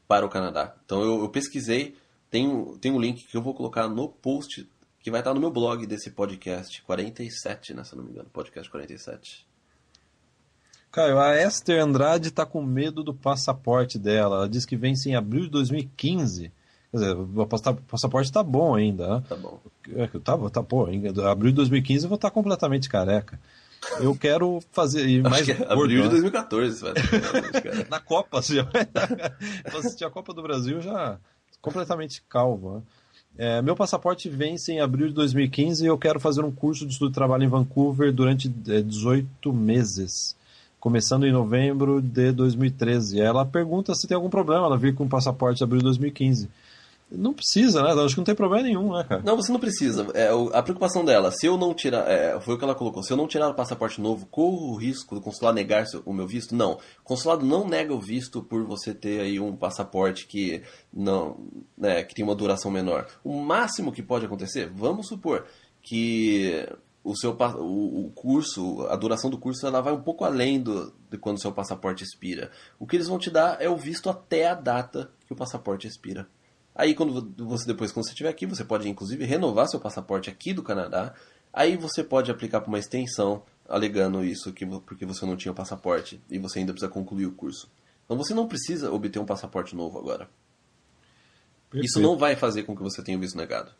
para 0.08 0.26
o 0.26 0.30
Canadá. 0.30 0.74
Então 0.86 1.02
eu, 1.02 1.22
eu 1.22 1.30
pesquisei, 1.30 1.96
tem, 2.30 2.78
tem 2.80 2.92
um 2.92 3.00
link 3.00 3.26
que 3.26 3.36
eu 3.36 3.42
vou 3.42 3.54
colocar 3.54 3.88
no 3.88 4.08
post 4.08 4.68
que 5.02 5.10
vai 5.10 5.22
estar 5.22 5.34
no 5.34 5.40
meu 5.40 5.50
blog 5.50 5.86
desse 5.88 6.12
podcast 6.12 6.82
47, 6.84 7.74
né, 7.74 7.84
se 7.84 7.96
não 7.96 8.04
me 8.04 8.12
engano, 8.12 8.30
podcast 8.32 8.70
47. 8.70 9.48
Caio, 10.92 11.20
a 11.20 11.42
Esther 11.42 11.84
Andrade 11.84 12.30
está 12.30 12.46
com 12.46 12.64
medo 12.64 13.04
do 13.04 13.14
passaporte 13.14 14.00
dela. 14.00 14.38
Ela 14.38 14.50
diz 14.50 14.66
que 14.66 14.76
vence 14.76 15.08
em 15.08 15.16
abril 15.16 15.44
de 15.44 15.50
2015. 15.50 16.52
Quer 16.92 16.98
dizer, 16.98 17.16
o 17.16 17.46
passaporte 17.46 18.28
está 18.28 18.42
bom 18.42 18.74
ainda. 18.74 19.18
Né? 19.18 19.24
Tá 19.30 19.36
bom. 19.36 19.60
É, 19.96 20.08
tá, 20.08 20.50
tá, 20.50 20.64
pô, 20.64 20.90
em 20.90 21.08
abril 21.08 21.52
de 21.52 21.58
2015 21.58 22.06
eu 22.06 22.10
vou 22.10 22.16
estar 22.16 22.30
tá 22.30 22.34
completamente 22.34 22.90
careca. 22.90 23.40
Eu 24.00 24.16
quero 24.16 24.60
fazer. 24.72 25.08
E 25.08 25.22
mais 25.22 25.46
que 25.46 25.52
é 25.52 25.72
abril 25.72 26.02
de 26.02 26.10
2014, 26.10 26.84
né? 26.84 26.92
Na 27.88 28.00
Copa, 28.00 28.42
você 28.42 28.56
já 28.56 28.64
vai. 28.64 28.88
assistir 29.78 30.06
a 30.06 30.10
Copa 30.10 30.34
do 30.34 30.42
Brasil 30.42 30.82
já 30.82 31.20
completamente 31.62 32.22
calvo. 32.30 32.76
Né? 32.76 32.82
É, 33.38 33.62
meu 33.62 33.76
passaporte 33.76 34.30
vence 34.30 34.72
em 34.72 34.82
abril 34.82 35.08
de 35.08 35.14
2015 35.14 35.84
e 35.84 35.88
eu 35.88 35.98
quero 35.98 36.20
fazer 36.20 36.44
um 36.44 36.52
curso 36.52 36.86
de 36.86 36.94
estudo 36.94 37.10
de 37.10 37.16
trabalho 37.16 37.44
em 37.44 37.48
Vancouver 37.48 38.12
durante 38.12 38.50
18 38.50 39.50
é, 39.50 39.54
meses 39.54 40.38
começando 40.80 41.28
em 41.28 41.32
novembro 41.32 42.02
de 42.02 42.32
2013. 42.32 43.20
Ela 43.20 43.46
pergunta 43.46 43.94
se 43.94 44.08
tem 44.08 44.16
algum 44.16 44.30
problema 44.30 44.66
ela 44.66 44.78
vir 44.78 44.96
com 44.96 45.04
o 45.04 45.10
passaporte 45.10 45.58
de 45.58 45.64
abril 45.64 45.80
de 45.80 45.86
2015. 45.86 46.50
Não 47.12 47.34
precisa, 47.34 47.82
né? 47.82 47.92
Acho 47.92 48.14
que 48.14 48.20
não 48.20 48.26
tem 48.26 48.36
problema 48.36 48.64
nenhum, 48.64 48.94
né, 48.94 49.04
cara? 49.04 49.22
Não, 49.24 49.36
você 49.36 49.52
não 49.52 49.60
precisa. 49.60 50.08
É, 50.14 50.30
a 50.54 50.62
preocupação 50.62 51.04
dela, 51.04 51.32
se 51.32 51.48
eu 51.48 51.58
não 51.58 51.74
tirar. 51.74 52.08
É, 52.08 52.40
foi 52.40 52.54
o 52.54 52.58
que 52.58 52.64
ela 52.64 52.76
colocou. 52.76 53.02
Se 53.02 53.12
eu 53.12 53.18
não 53.18 53.28
tirar 53.28 53.50
o 53.50 53.56
passaporte 53.56 54.00
novo, 54.00 54.28
corro 54.28 54.74
o 54.74 54.76
risco 54.76 55.16
do 55.16 55.22
consulado 55.22 55.56
negar 55.56 55.86
o 56.06 56.14
meu 56.14 56.28
visto? 56.28 56.56
Não. 56.56 56.74
O 56.74 57.04
consulado 57.04 57.46
não 57.46 57.68
nega 57.68 57.94
o 57.94 58.00
visto 58.00 58.44
por 58.44 58.64
você 58.64 58.94
ter 58.94 59.22
aí 59.22 59.40
um 59.40 59.56
passaporte 59.56 60.28
que 60.28 60.62
não. 60.94 61.38
Né, 61.78 62.04
que 62.04 62.14
tem 62.14 62.24
uma 62.24 62.36
duração 62.36 62.70
menor. 62.70 63.08
O 63.24 63.42
máximo 63.42 63.92
que 63.92 64.04
pode 64.04 64.26
acontecer, 64.26 64.70
vamos 64.72 65.08
supor 65.08 65.46
que 65.82 66.68
o 67.04 67.16
seu 67.16 67.32
o, 67.32 68.12
curso, 68.14 68.86
a 68.88 68.96
duração 68.96 69.30
do 69.30 69.38
curso, 69.38 69.66
ela 69.66 69.82
vai 69.82 69.94
um 69.94 70.02
pouco 70.02 70.26
além 70.26 70.62
do, 70.62 70.94
de 71.10 71.18
quando 71.18 71.38
o 71.38 71.42
seu 71.42 71.52
passaporte 71.52 72.04
expira. 72.04 72.52
O 72.78 72.86
que 72.86 72.96
eles 72.96 73.08
vão 73.08 73.18
te 73.18 73.32
dar 73.32 73.60
é 73.62 73.70
o 73.70 73.78
visto 73.78 74.10
até 74.10 74.48
a 74.48 74.54
data 74.54 75.10
que 75.26 75.34
o 75.34 75.36
passaporte 75.36 75.88
expira. 75.88 76.28
Aí 76.80 76.96
quando 76.96 77.34
você 77.46 77.68
depois 77.68 77.92
quando 77.92 78.06
você 78.06 78.12
estiver 78.12 78.30
aqui, 78.30 78.46
você 78.46 78.64
pode 78.64 78.88
inclusive 78.88 79.26
renovar 79.26 79.68
seu 79.68 79.82
passaporte 79.82 80.30
aqui 80.30 80.54
do 80.54 80.64
Canadá. 80.64 81.14
Aí 81.52 81.76
você 81.76 82.02
pode 82.02 82.32
aplicar 82.32 82.62
para 82.62 82.70
uma 82.70 82.80
extensão 82.80 83.44
alegando 83.68 84.24
isso 84.24 84.54
que 84.54 84.66
porque 84.66 85.06
você 85.06 85.26
não 85.26 85.36
tinha 85.36 85.52
o 85.52 85.56
passaporte 85.56 86.24
e 86.30 86.40
você 86.40 86.60
ainda 86.60 86.72
precisa 86.72 86.90
concluir 86.90 87.26
o 87.26 87.34
curso. 87.34 87.70
Então 88.06 88.16
você 88.16 88.34
não 88.34 88.48
precisa 88.48 88.94
obter 88.94 89.20
um 89.20 89.26
passaporte 89.26 89.76
novo 89.76 90.00
agora. 90.00 90.30
Perfeito. 91.70 91.86
Isso 91.86 92.00
não 92.00 92.18
vai 92.18 92.38
fazer 92.38 92.64
com 92.64 92.74
que 92.74 92.82
você 92.82 93.04
tenha 93.04 93.18
o 93.18 93.22
visto 93.22 93.38
negado. 93.38 93.74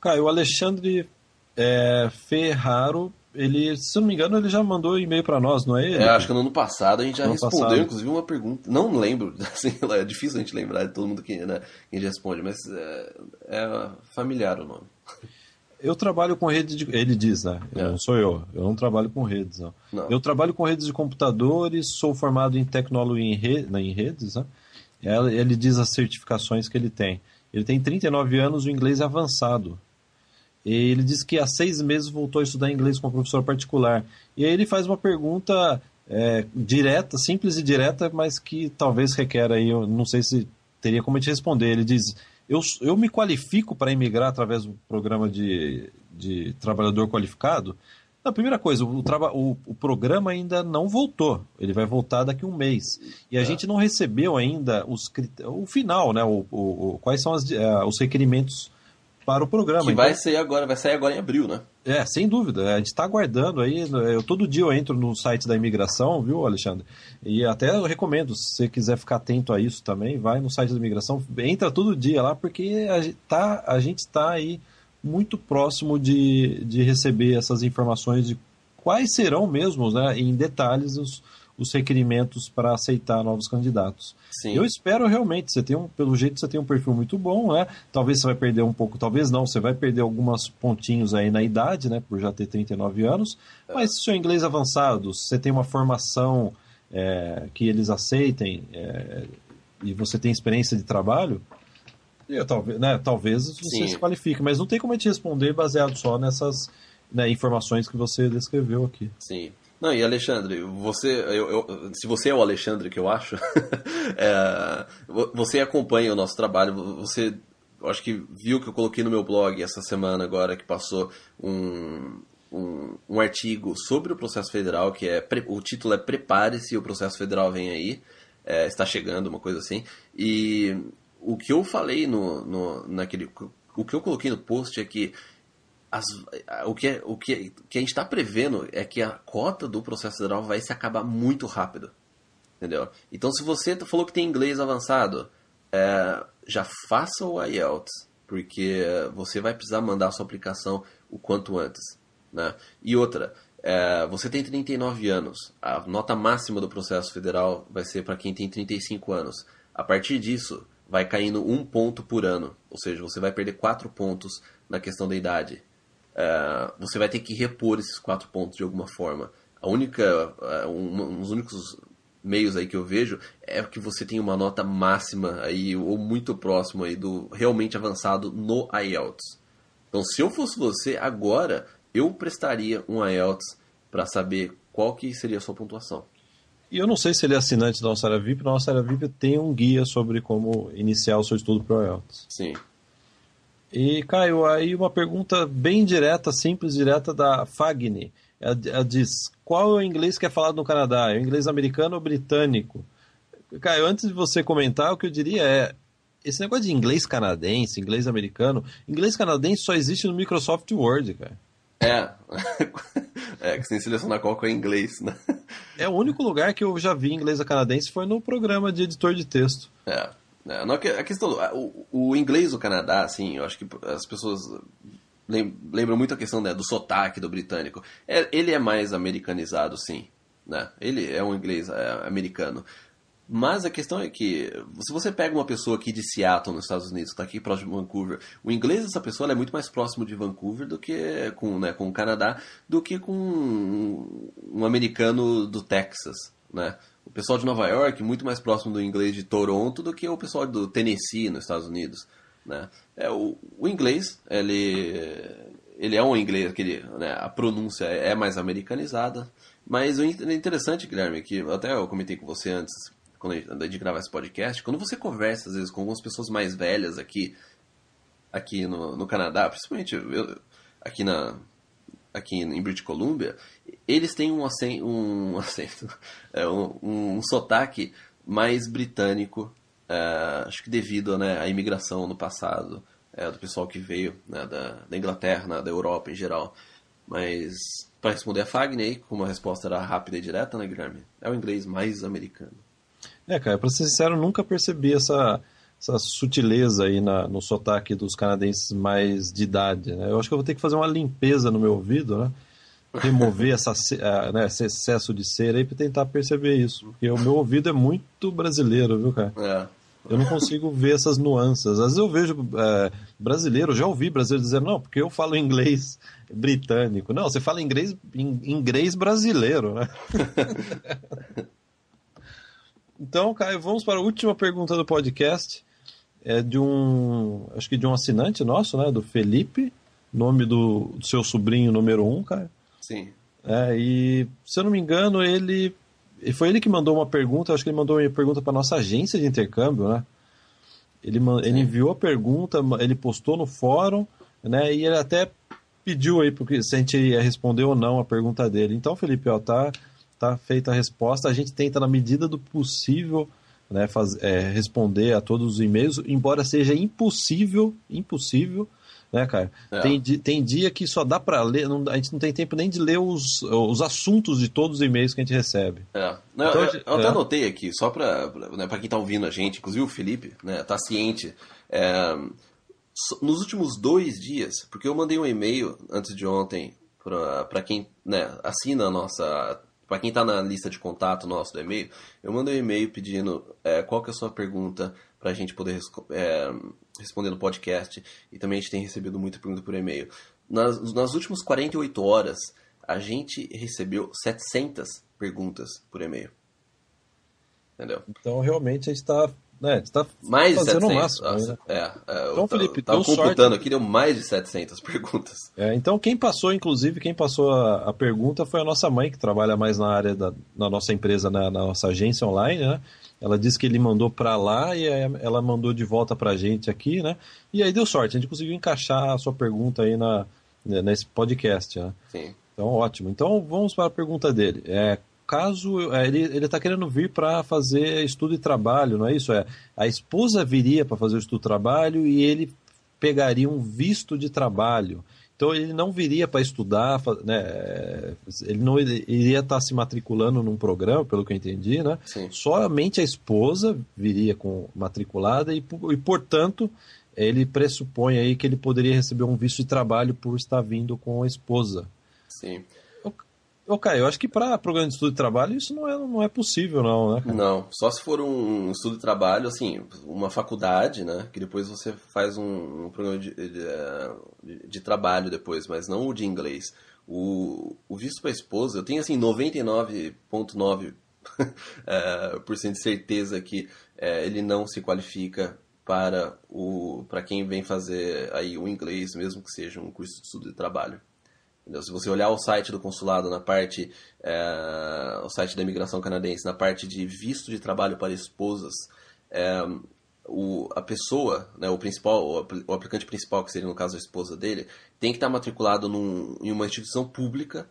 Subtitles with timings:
[0.00, 1.06] Caio, o Alexandre
[1.54, 5.86] é, Ferraro, ele, se não me engano, ele já mandou e-mail para nós, não é
[5.86, 6.02] ele?
[6.02, 7.80] É, acho que no ano passado a gente já respondeu, passado.
[7.80, 8.70] inclusive, uma pergunta.
[8.70, 11.98] Não lembro, assim, é difícil a gente lembrar de todo mundo que, né, que a
[11.98, 13.12] gente responde, mas é,
[13.48, 14.84] é familiar o nome.
[15.80, 16.86] Eu trabalho com redes de.
[16.94, 17.60] Ele diz, né?
[17.74, 17.82] É.
[17.82, 18.44] Não sou eu.
[18.54, 19.58] Eu não trabalho com redes.
[19.58, 19.74] Não.
[19.92, 20.08] não.
[20.08, 23.62] Eu trabalho com redes de computadores, sou formado em tecnologia em, re...
[23.62, 24.36] Né, em redes.
[24.36, 24.44] Né?
[25.02, 27.20] Ele diz as certificações que ele tem.
[27.52, 29.76] Ele tem 39 anos, o inglês é avançado.
[30.64, 34.04] Ele diz que há seis meses voltou a estudar inglês com uma professora particular.
[34.36, 39.50] E aí ele faz uma pergunta é, direta, simples e direta, mas que talvez requer
[39.50, 40.46] aí, eu não sei se
[40.80, 41.70] teria como te responder.
[41.70, 42.14] Ele diz:
[42.48, 47.76] eu, eu me qualifico para emigrar através do programa de, de trabalhador qualificado?
[48.24, 51.44] A primeira coisa, o, o, o, programa ainda não voltou.
[51.58, 53.00] Ele vai voltar daqui a um mês.
[53.28, 53.44] E a é.
[53.44, 55.10] gente não recebeu ainda os,
[55.44, 56.22] o final, né?
[56.22, 58.70] O, o quais são as, uh, os requerimentos
[59.24, 59.84] para o programa.
[59.84, 61.60] Que então, vai ser agora, vai sair agora em abril, né?
[61.84, 62.74] É, sem dúvida.
[62.74, 63.80] A gente está aguardando aí.
[63.80, 66.84] Eu, todo dia eu entro no site da imigração, viu, Alexandre?
[67.24, 70.70] E até eu recomendo, se você quiser ficar atento a isso também, vai no site
[70.70, 74.60] da imigração, entra todo dia lá, porque a, tá, a gente está aí
[75.02, 78.38] muito próximo de, de receber essas informações de
[78.76, 81.22] quais serão mesmo, né, em detalhes, os,
[81.62, 84.14] os requerimentos para aceitar novos candidatos.
[84.30, 84.54] Sim.
[84.54, 87.66] Eu espero realmente, você tem um, pelo jeito você tem um perfil muito bom, né?
[87.90, 91.42] Talvez você vai perder um pouco, talvez não, você vai perder alguns pontinhos aí na
[91.42, 92.02] idade, né?
[92.06, 93.74] Por já ter 39 anos, é.
[93.74, 96.52] mas se seu inglês avançado, se você tem uma formação
[96.92, 99.24] é, que eles aceitem é,
[99.82, 101.40] e você tem experiência de trabalho,
[102.28, 103.88] eu, talvez, né, talvez você Sim.
[103.88, 106.70] se qualifique, mas não tem como te responder baseado só nessas
[107.12, 109.10] né, informações que você descreveu aqui.
[109.18, 109.52] Sim.
[109.82, 113.34] Não, e Alexandre, você, eu, eu, se você é o Alexandre que eu acho,
[114.16, 114.86] é,
[115.34, 117.34] você acompanha o nosso trabalho, você,
[117.82, 121.10] acho que viu que eu coloquei no meu blog essa semana agora que passou
[121.42, 122.20] um,
[122.52, 127.18] um, um artigo sobre o processo federal, que é, o título é Prepare-se, o processo
[127.18, 128.00] federal vem aí,
[128.44, 129.82] é, está chegando, uma coisa assim,
[130.16, 130.76] e
[131.20, 133.28] o que eu falei no, no, naquele,
[133.74, 135.12] o que eu coloquei no post é que
[135.92, 136.04] as,
[136.64, 139.82] o, que, é, o que, que a gente está prevendo é que a cota do
[139.82, 141.92] processo federal vai se acabar muito rápido.
[142.56, 142.88] Entendeu?
[143.12, 145.30] Então, se você falou que tem inglês avançado,
[145.70, 148.82] é, já faça o IELTS, porque
[149.14, 151.98] você vai precisar mandar a sua aplicação o quanto antes.
[152.32, 152.54] Né?
[152.82, 158.02] E outra, é, você tem 39 anos, a nota máxima do processo federal vai ser
[158.02, 159.44] para quem tem 35 anos.
[159.74, 163.90] A partir disso, vai caindo um ponto por ano, ou seja, você vai perder quatro
[163.90, 165.62] pontos na questão da idade
[166.14, 169.32] uh, você vai ter que repor esses quatro pontos de alguma forma.
[169.60, 171.76] A única, uh, um, um dos únicos
[172.22, 176.36] meios aí que eu vejo é que você tem uma nota máxima aí ou muito
[176.36, 179.40] próximo aí do realmente avançado no IELTS.
[179.88, 183.58] Então, se eu fosse você agora, eu prestaria um IELTS
[183.90, 186.04] para saber qual que seria a sua pontuação.
[186.70, 188.82] E eu não sei se ele é assinante da nossa área VIP, na nossa área
[188.82, 192.26] VIP tem um guia sobre como iniciar o seu estudo para o IELTS.
[192.30, 192.54] Sim.
[193.72, 198.12] E, Caio, aí uma pergunta bem direta, simples, direta da Fagni.
[198.38, 201.10] Ela diz: qual é o inglês que é falado no Canadá?
[201.10, 202.84] É o inglês americano ou britânico?
[203.60, 205.74] Caio, antes de você comentar, o que eu diria é:
[206.24, 211.38] esse negócio de inglês canadense, inglês americano, inglês canadense só existe no Microsoft Word, cara.
[211.80, 212.10] É.
[213.40, 215.16] é, que sem selecionar qual que é inglês, né?
[215.76, 219.14] É o único lugar que eu já vi inglês canadense foi no programa de editor
[219.14, 219.68] de texto.
[219.86, 220.10] É.
[220.48, 224.40] É, não, a questão, o, o, inglês do Canadá, assim, eu acho que as pessoas
[225.28, 227.82] lembram muito a questão né, do sotaque do britânico.
[228.06, 230.08] É, ele é mais americanizado, sim.
[230.46, 230.70] Né?
[230.80, 232.64] Ele é um inglês é, americano.
[233.28, 236.90] Mas a questão é que, se você pega uma pessoa aqui de Seattle, nos Estados
[236.90, 240.04] Unidos, que está aqui próximo de Vancouver, o inglês dessa pessoa é muito mais próximo
[240.04, 245.46] de Vancouver do que com, né, com o Canadá, do que com um, um americano
[245.46, 246.16] do Texas,
[246.52, 246.76] né?
[247.12, 250.16] O pessoal de Nova York muito mais próximo do inglês de Toronto do que o
[250.16, 252.08] pessoal do Tennessee nos Estados Unidos,
[252.44, 252.70] né?
[252.96, 254.98] É o, o inglês ele
[255.76, 259.30] ele é um inglês aquele, né, a pronúncia é mais americanizada,
[259.66, 262.72] mas o interessante, Guilherme, que até eu comentei com você antes
[263.18, 266.54] quando a gente grava esse podcast, quando você conversa às vezes com algumas pessoas mais
[266.54, 267.36] velhas aqui
[268.32, 270.40] aqui no, no Canadá, principalmente eu,
[270.80, 271.38] aqui na
[272.12, 273.36] aqui em British Columbia,
[273.86, 275.88] eles têm um acento, um, acento,
[276.32, 277.92] é, um, um sotaque
[278.26, 279.52] mais britânico,
[279.88, 284.46] é, acho que devido né, à imigração no passado, é, do pessoal que veio né,
[284.46, 286.54] da, da, Inglaterra, né, da Europa em geral.
[287.06, 287.54] Mas,
[288.00, 291.04] para responder a Fagner, como a resposta era rápida e direta, né, Guilherme?
[291.20, 292.56] É o inglês mais americano.
[293.26, 295.42] É, cara, pra ser sincero, eu nunca percebi essa,
[295.82, 300.10] essa sutileza aí na, no sotaque dos canadenses mais de idade, né?
[300.10, 302.30] Eu acho que eu vou ter que fazer uma limpeza no meu ouvido, né?
[302.94, 303.72] Remover essa,
[304.32, 306.86] né, esse excesso de cera aí para tentar perceber isso.
[306.86, 309.32] Porque o meu ouvido é muito brasileiro, viu, cara?
[309.36, 309.82] É.
[310.08, 311.66] Eu não consigo ver essas nuances.
[311.66, 315.98] Às vezes eu vejo é, brasileiro, já ouvi brasileiro dizendo, não, porque eu falo inglês
[316.32, 317.12] britânico.
[317.12, 319.88] Não, você fala inglês, inglês brasileiro, né?
[323.00, 325.64] então, Caio, vamos para a última pergunta do podcast
[326.24, 329.72] é de um, acho que de um assinante nosso, né, do Felipe,
[330.12, 332.50] nome do, do seu sobrinho número um, cara.
[332.80, 333.08] Sim.
[333.44, 335.74] É, e se eu não me engano, ele
[336.22, 338.76] E foi ele que mandou uma pergunta, acho que ele mandou uma pergunta para nossa
[338.76, 340.04] agência de intercâmbio, né?
[341.02, 344.06] Ele, ele enviou a pergunta, ele postou no fórum,
[344.42, 344.72] né?
[344.72, 345.28] E ele até
[345.84, 348.76] pediu aí porque se a gente ia responder ou não a pergunta dele.
[348.76, 349.72] Então, Felipe, ó, tá,
[350.16, 351.28] tá feita a resposta.
[351.28, 353.28] A gente tenta, na medida do possível,
[353.72, 358.68] né, faz, é, responder a todos os e-mails, embora seja impossível, impossível,
[359.12, 359.50] né, cara?
[359.70, 359.80] É.
[359.80, 362.70] Tem, tem dia que só dá para ler, não, a gente não tem tempo nem
[362.70, 365.82] de ler os, os assuntos de todos os e-mails que a gente recebe.
[365.92, 366.16] É.
[366.34, 367.08] Não, então, eu, eu, até é.
[367.08, 370.78] anotei aqui, só para né, quem tá ouvindo a gente, inclusive o Felipe, né, tá
[370.78, 371.34] ciente.
[371.68, 372.16] É,
[373.20, 376.74] nos últimos dois dias, porque eu mandei um e-mail antes de ontem
[377.48, 379.60] para quem né, assina a nossa.
[379.92, 381.90] Para quem está na lista de contato nosso do e-mail,
[382.22, 385.52] eu mandei um e-mail pedindo é, qual que é a sua pergunta para a gente
[385.52, 385.78] poder
[386.08, 386.50] é,
[386.98, 388.02] responder no podcast.
[388.32, 390.08] E também a gente tem recebido muita pergunta por e-mail.
[390.48, 392.38] Nas, nas últimas 48 horas,
[392.88, 396.30] a gente recebeu 700 perguntas por e-mail.
[397.74, 398.02] Entendeu?
[398.08, 399.30] Então, realmente, a gente está
[399.62, 401.28] né, está mais fazendo 700, o máximo.
[401.28, 403.54] Nossa, é, é, então, Felipe, estava computando sorte.
[403.54, 405.52] aqui, deu mais de 700 perguntas.
[405.56, 409.18] É, então, quem passou, inclusive, quem passou a, a, pergunta foi a nossa mãe, que
[409.18, 412.80] trabalha mais na área da na nossa empresa, na, na nossa agência online, né?
[413.20, 416.68] Ela disse que ele mandou para lá e ela mandou de volta para a gente
[416.68, 417.16] aqui, né?
[417.52, 420.26] E aí deu sorte, a gente conseguiu encaixar a sua pergunta aí na,
[420.66, 421.92] né, nesse podcast, né?
[422.10, 422.34] Sim.
[422.52, 423.08] Então, ótimo.
[423.08, 424.64] Então, vamos para a pergunta dele.
[424.66, 424.98] É,
[425.32, 429.32] caso é, ele está querendo vir para fazer estudo e trabalho, não é isso?
[429.32, 432.52] É, a esposa viria para fazer o estudo e trabalho e ele
[433.00, 435.02] pegaria um visto de trabalho.
[435.34, 438.14] Então ele não viria para estudar, né?
[438.42, 441.98] ele não iria estar tá se matriculando num programa, pelo que eu entendi, né?
[442.04, 442.28] Sim.
[442.30, 446.70] Somente a esposa viria com matriculada e, e, portanto,
[447.16, 451.22] ele pressupõe aí que ele poderia receber um visto de trabalho por estar vindo com
[451.22, 451.88] a esposa.
[452.28, 452.62] Sim.
[453.66, 456.22] Ô, Caio, eu acho que para programa de estudo de trabalho isso não é, não
[456.22, 457.22] é possível, não, né?
[457.26, 461.28] Não, só se for um estudo de trabalho, assim, uma faculdade, né?
[461.32, 463.48] Que depois você faz um, um programa de, de,
[464.42, 466.74] de, de, trabalho depois, mas não o de inglês.
[467.06, 470.94] O, o visto para esposa, eu tenho, assim, 99,9%
[471.86, 477.62] é, cento de certeza que é, ele não se qualifica para, o, para quem vem
[477.62, 481.00] fazer aí o inglês, mesmo que seja um curso de estudo de trabalho.
[481.62, 481.82] Entendeu?
[481.82, 483.90] Se você olhar o site do consulado na parte,
[484.22, 488.74] é, o site da imigração canadense, na parte de visto de trabalho para esposas,
[489.30, 489.62] é,
[490.26, 494.36] o, a pessoa, né, o principal, o aplicante principal, que seria no caso a esposa
[494.36, 494.66] dele,
[494.98, 497.68] tem que estar matriculado num, em uma instituição pública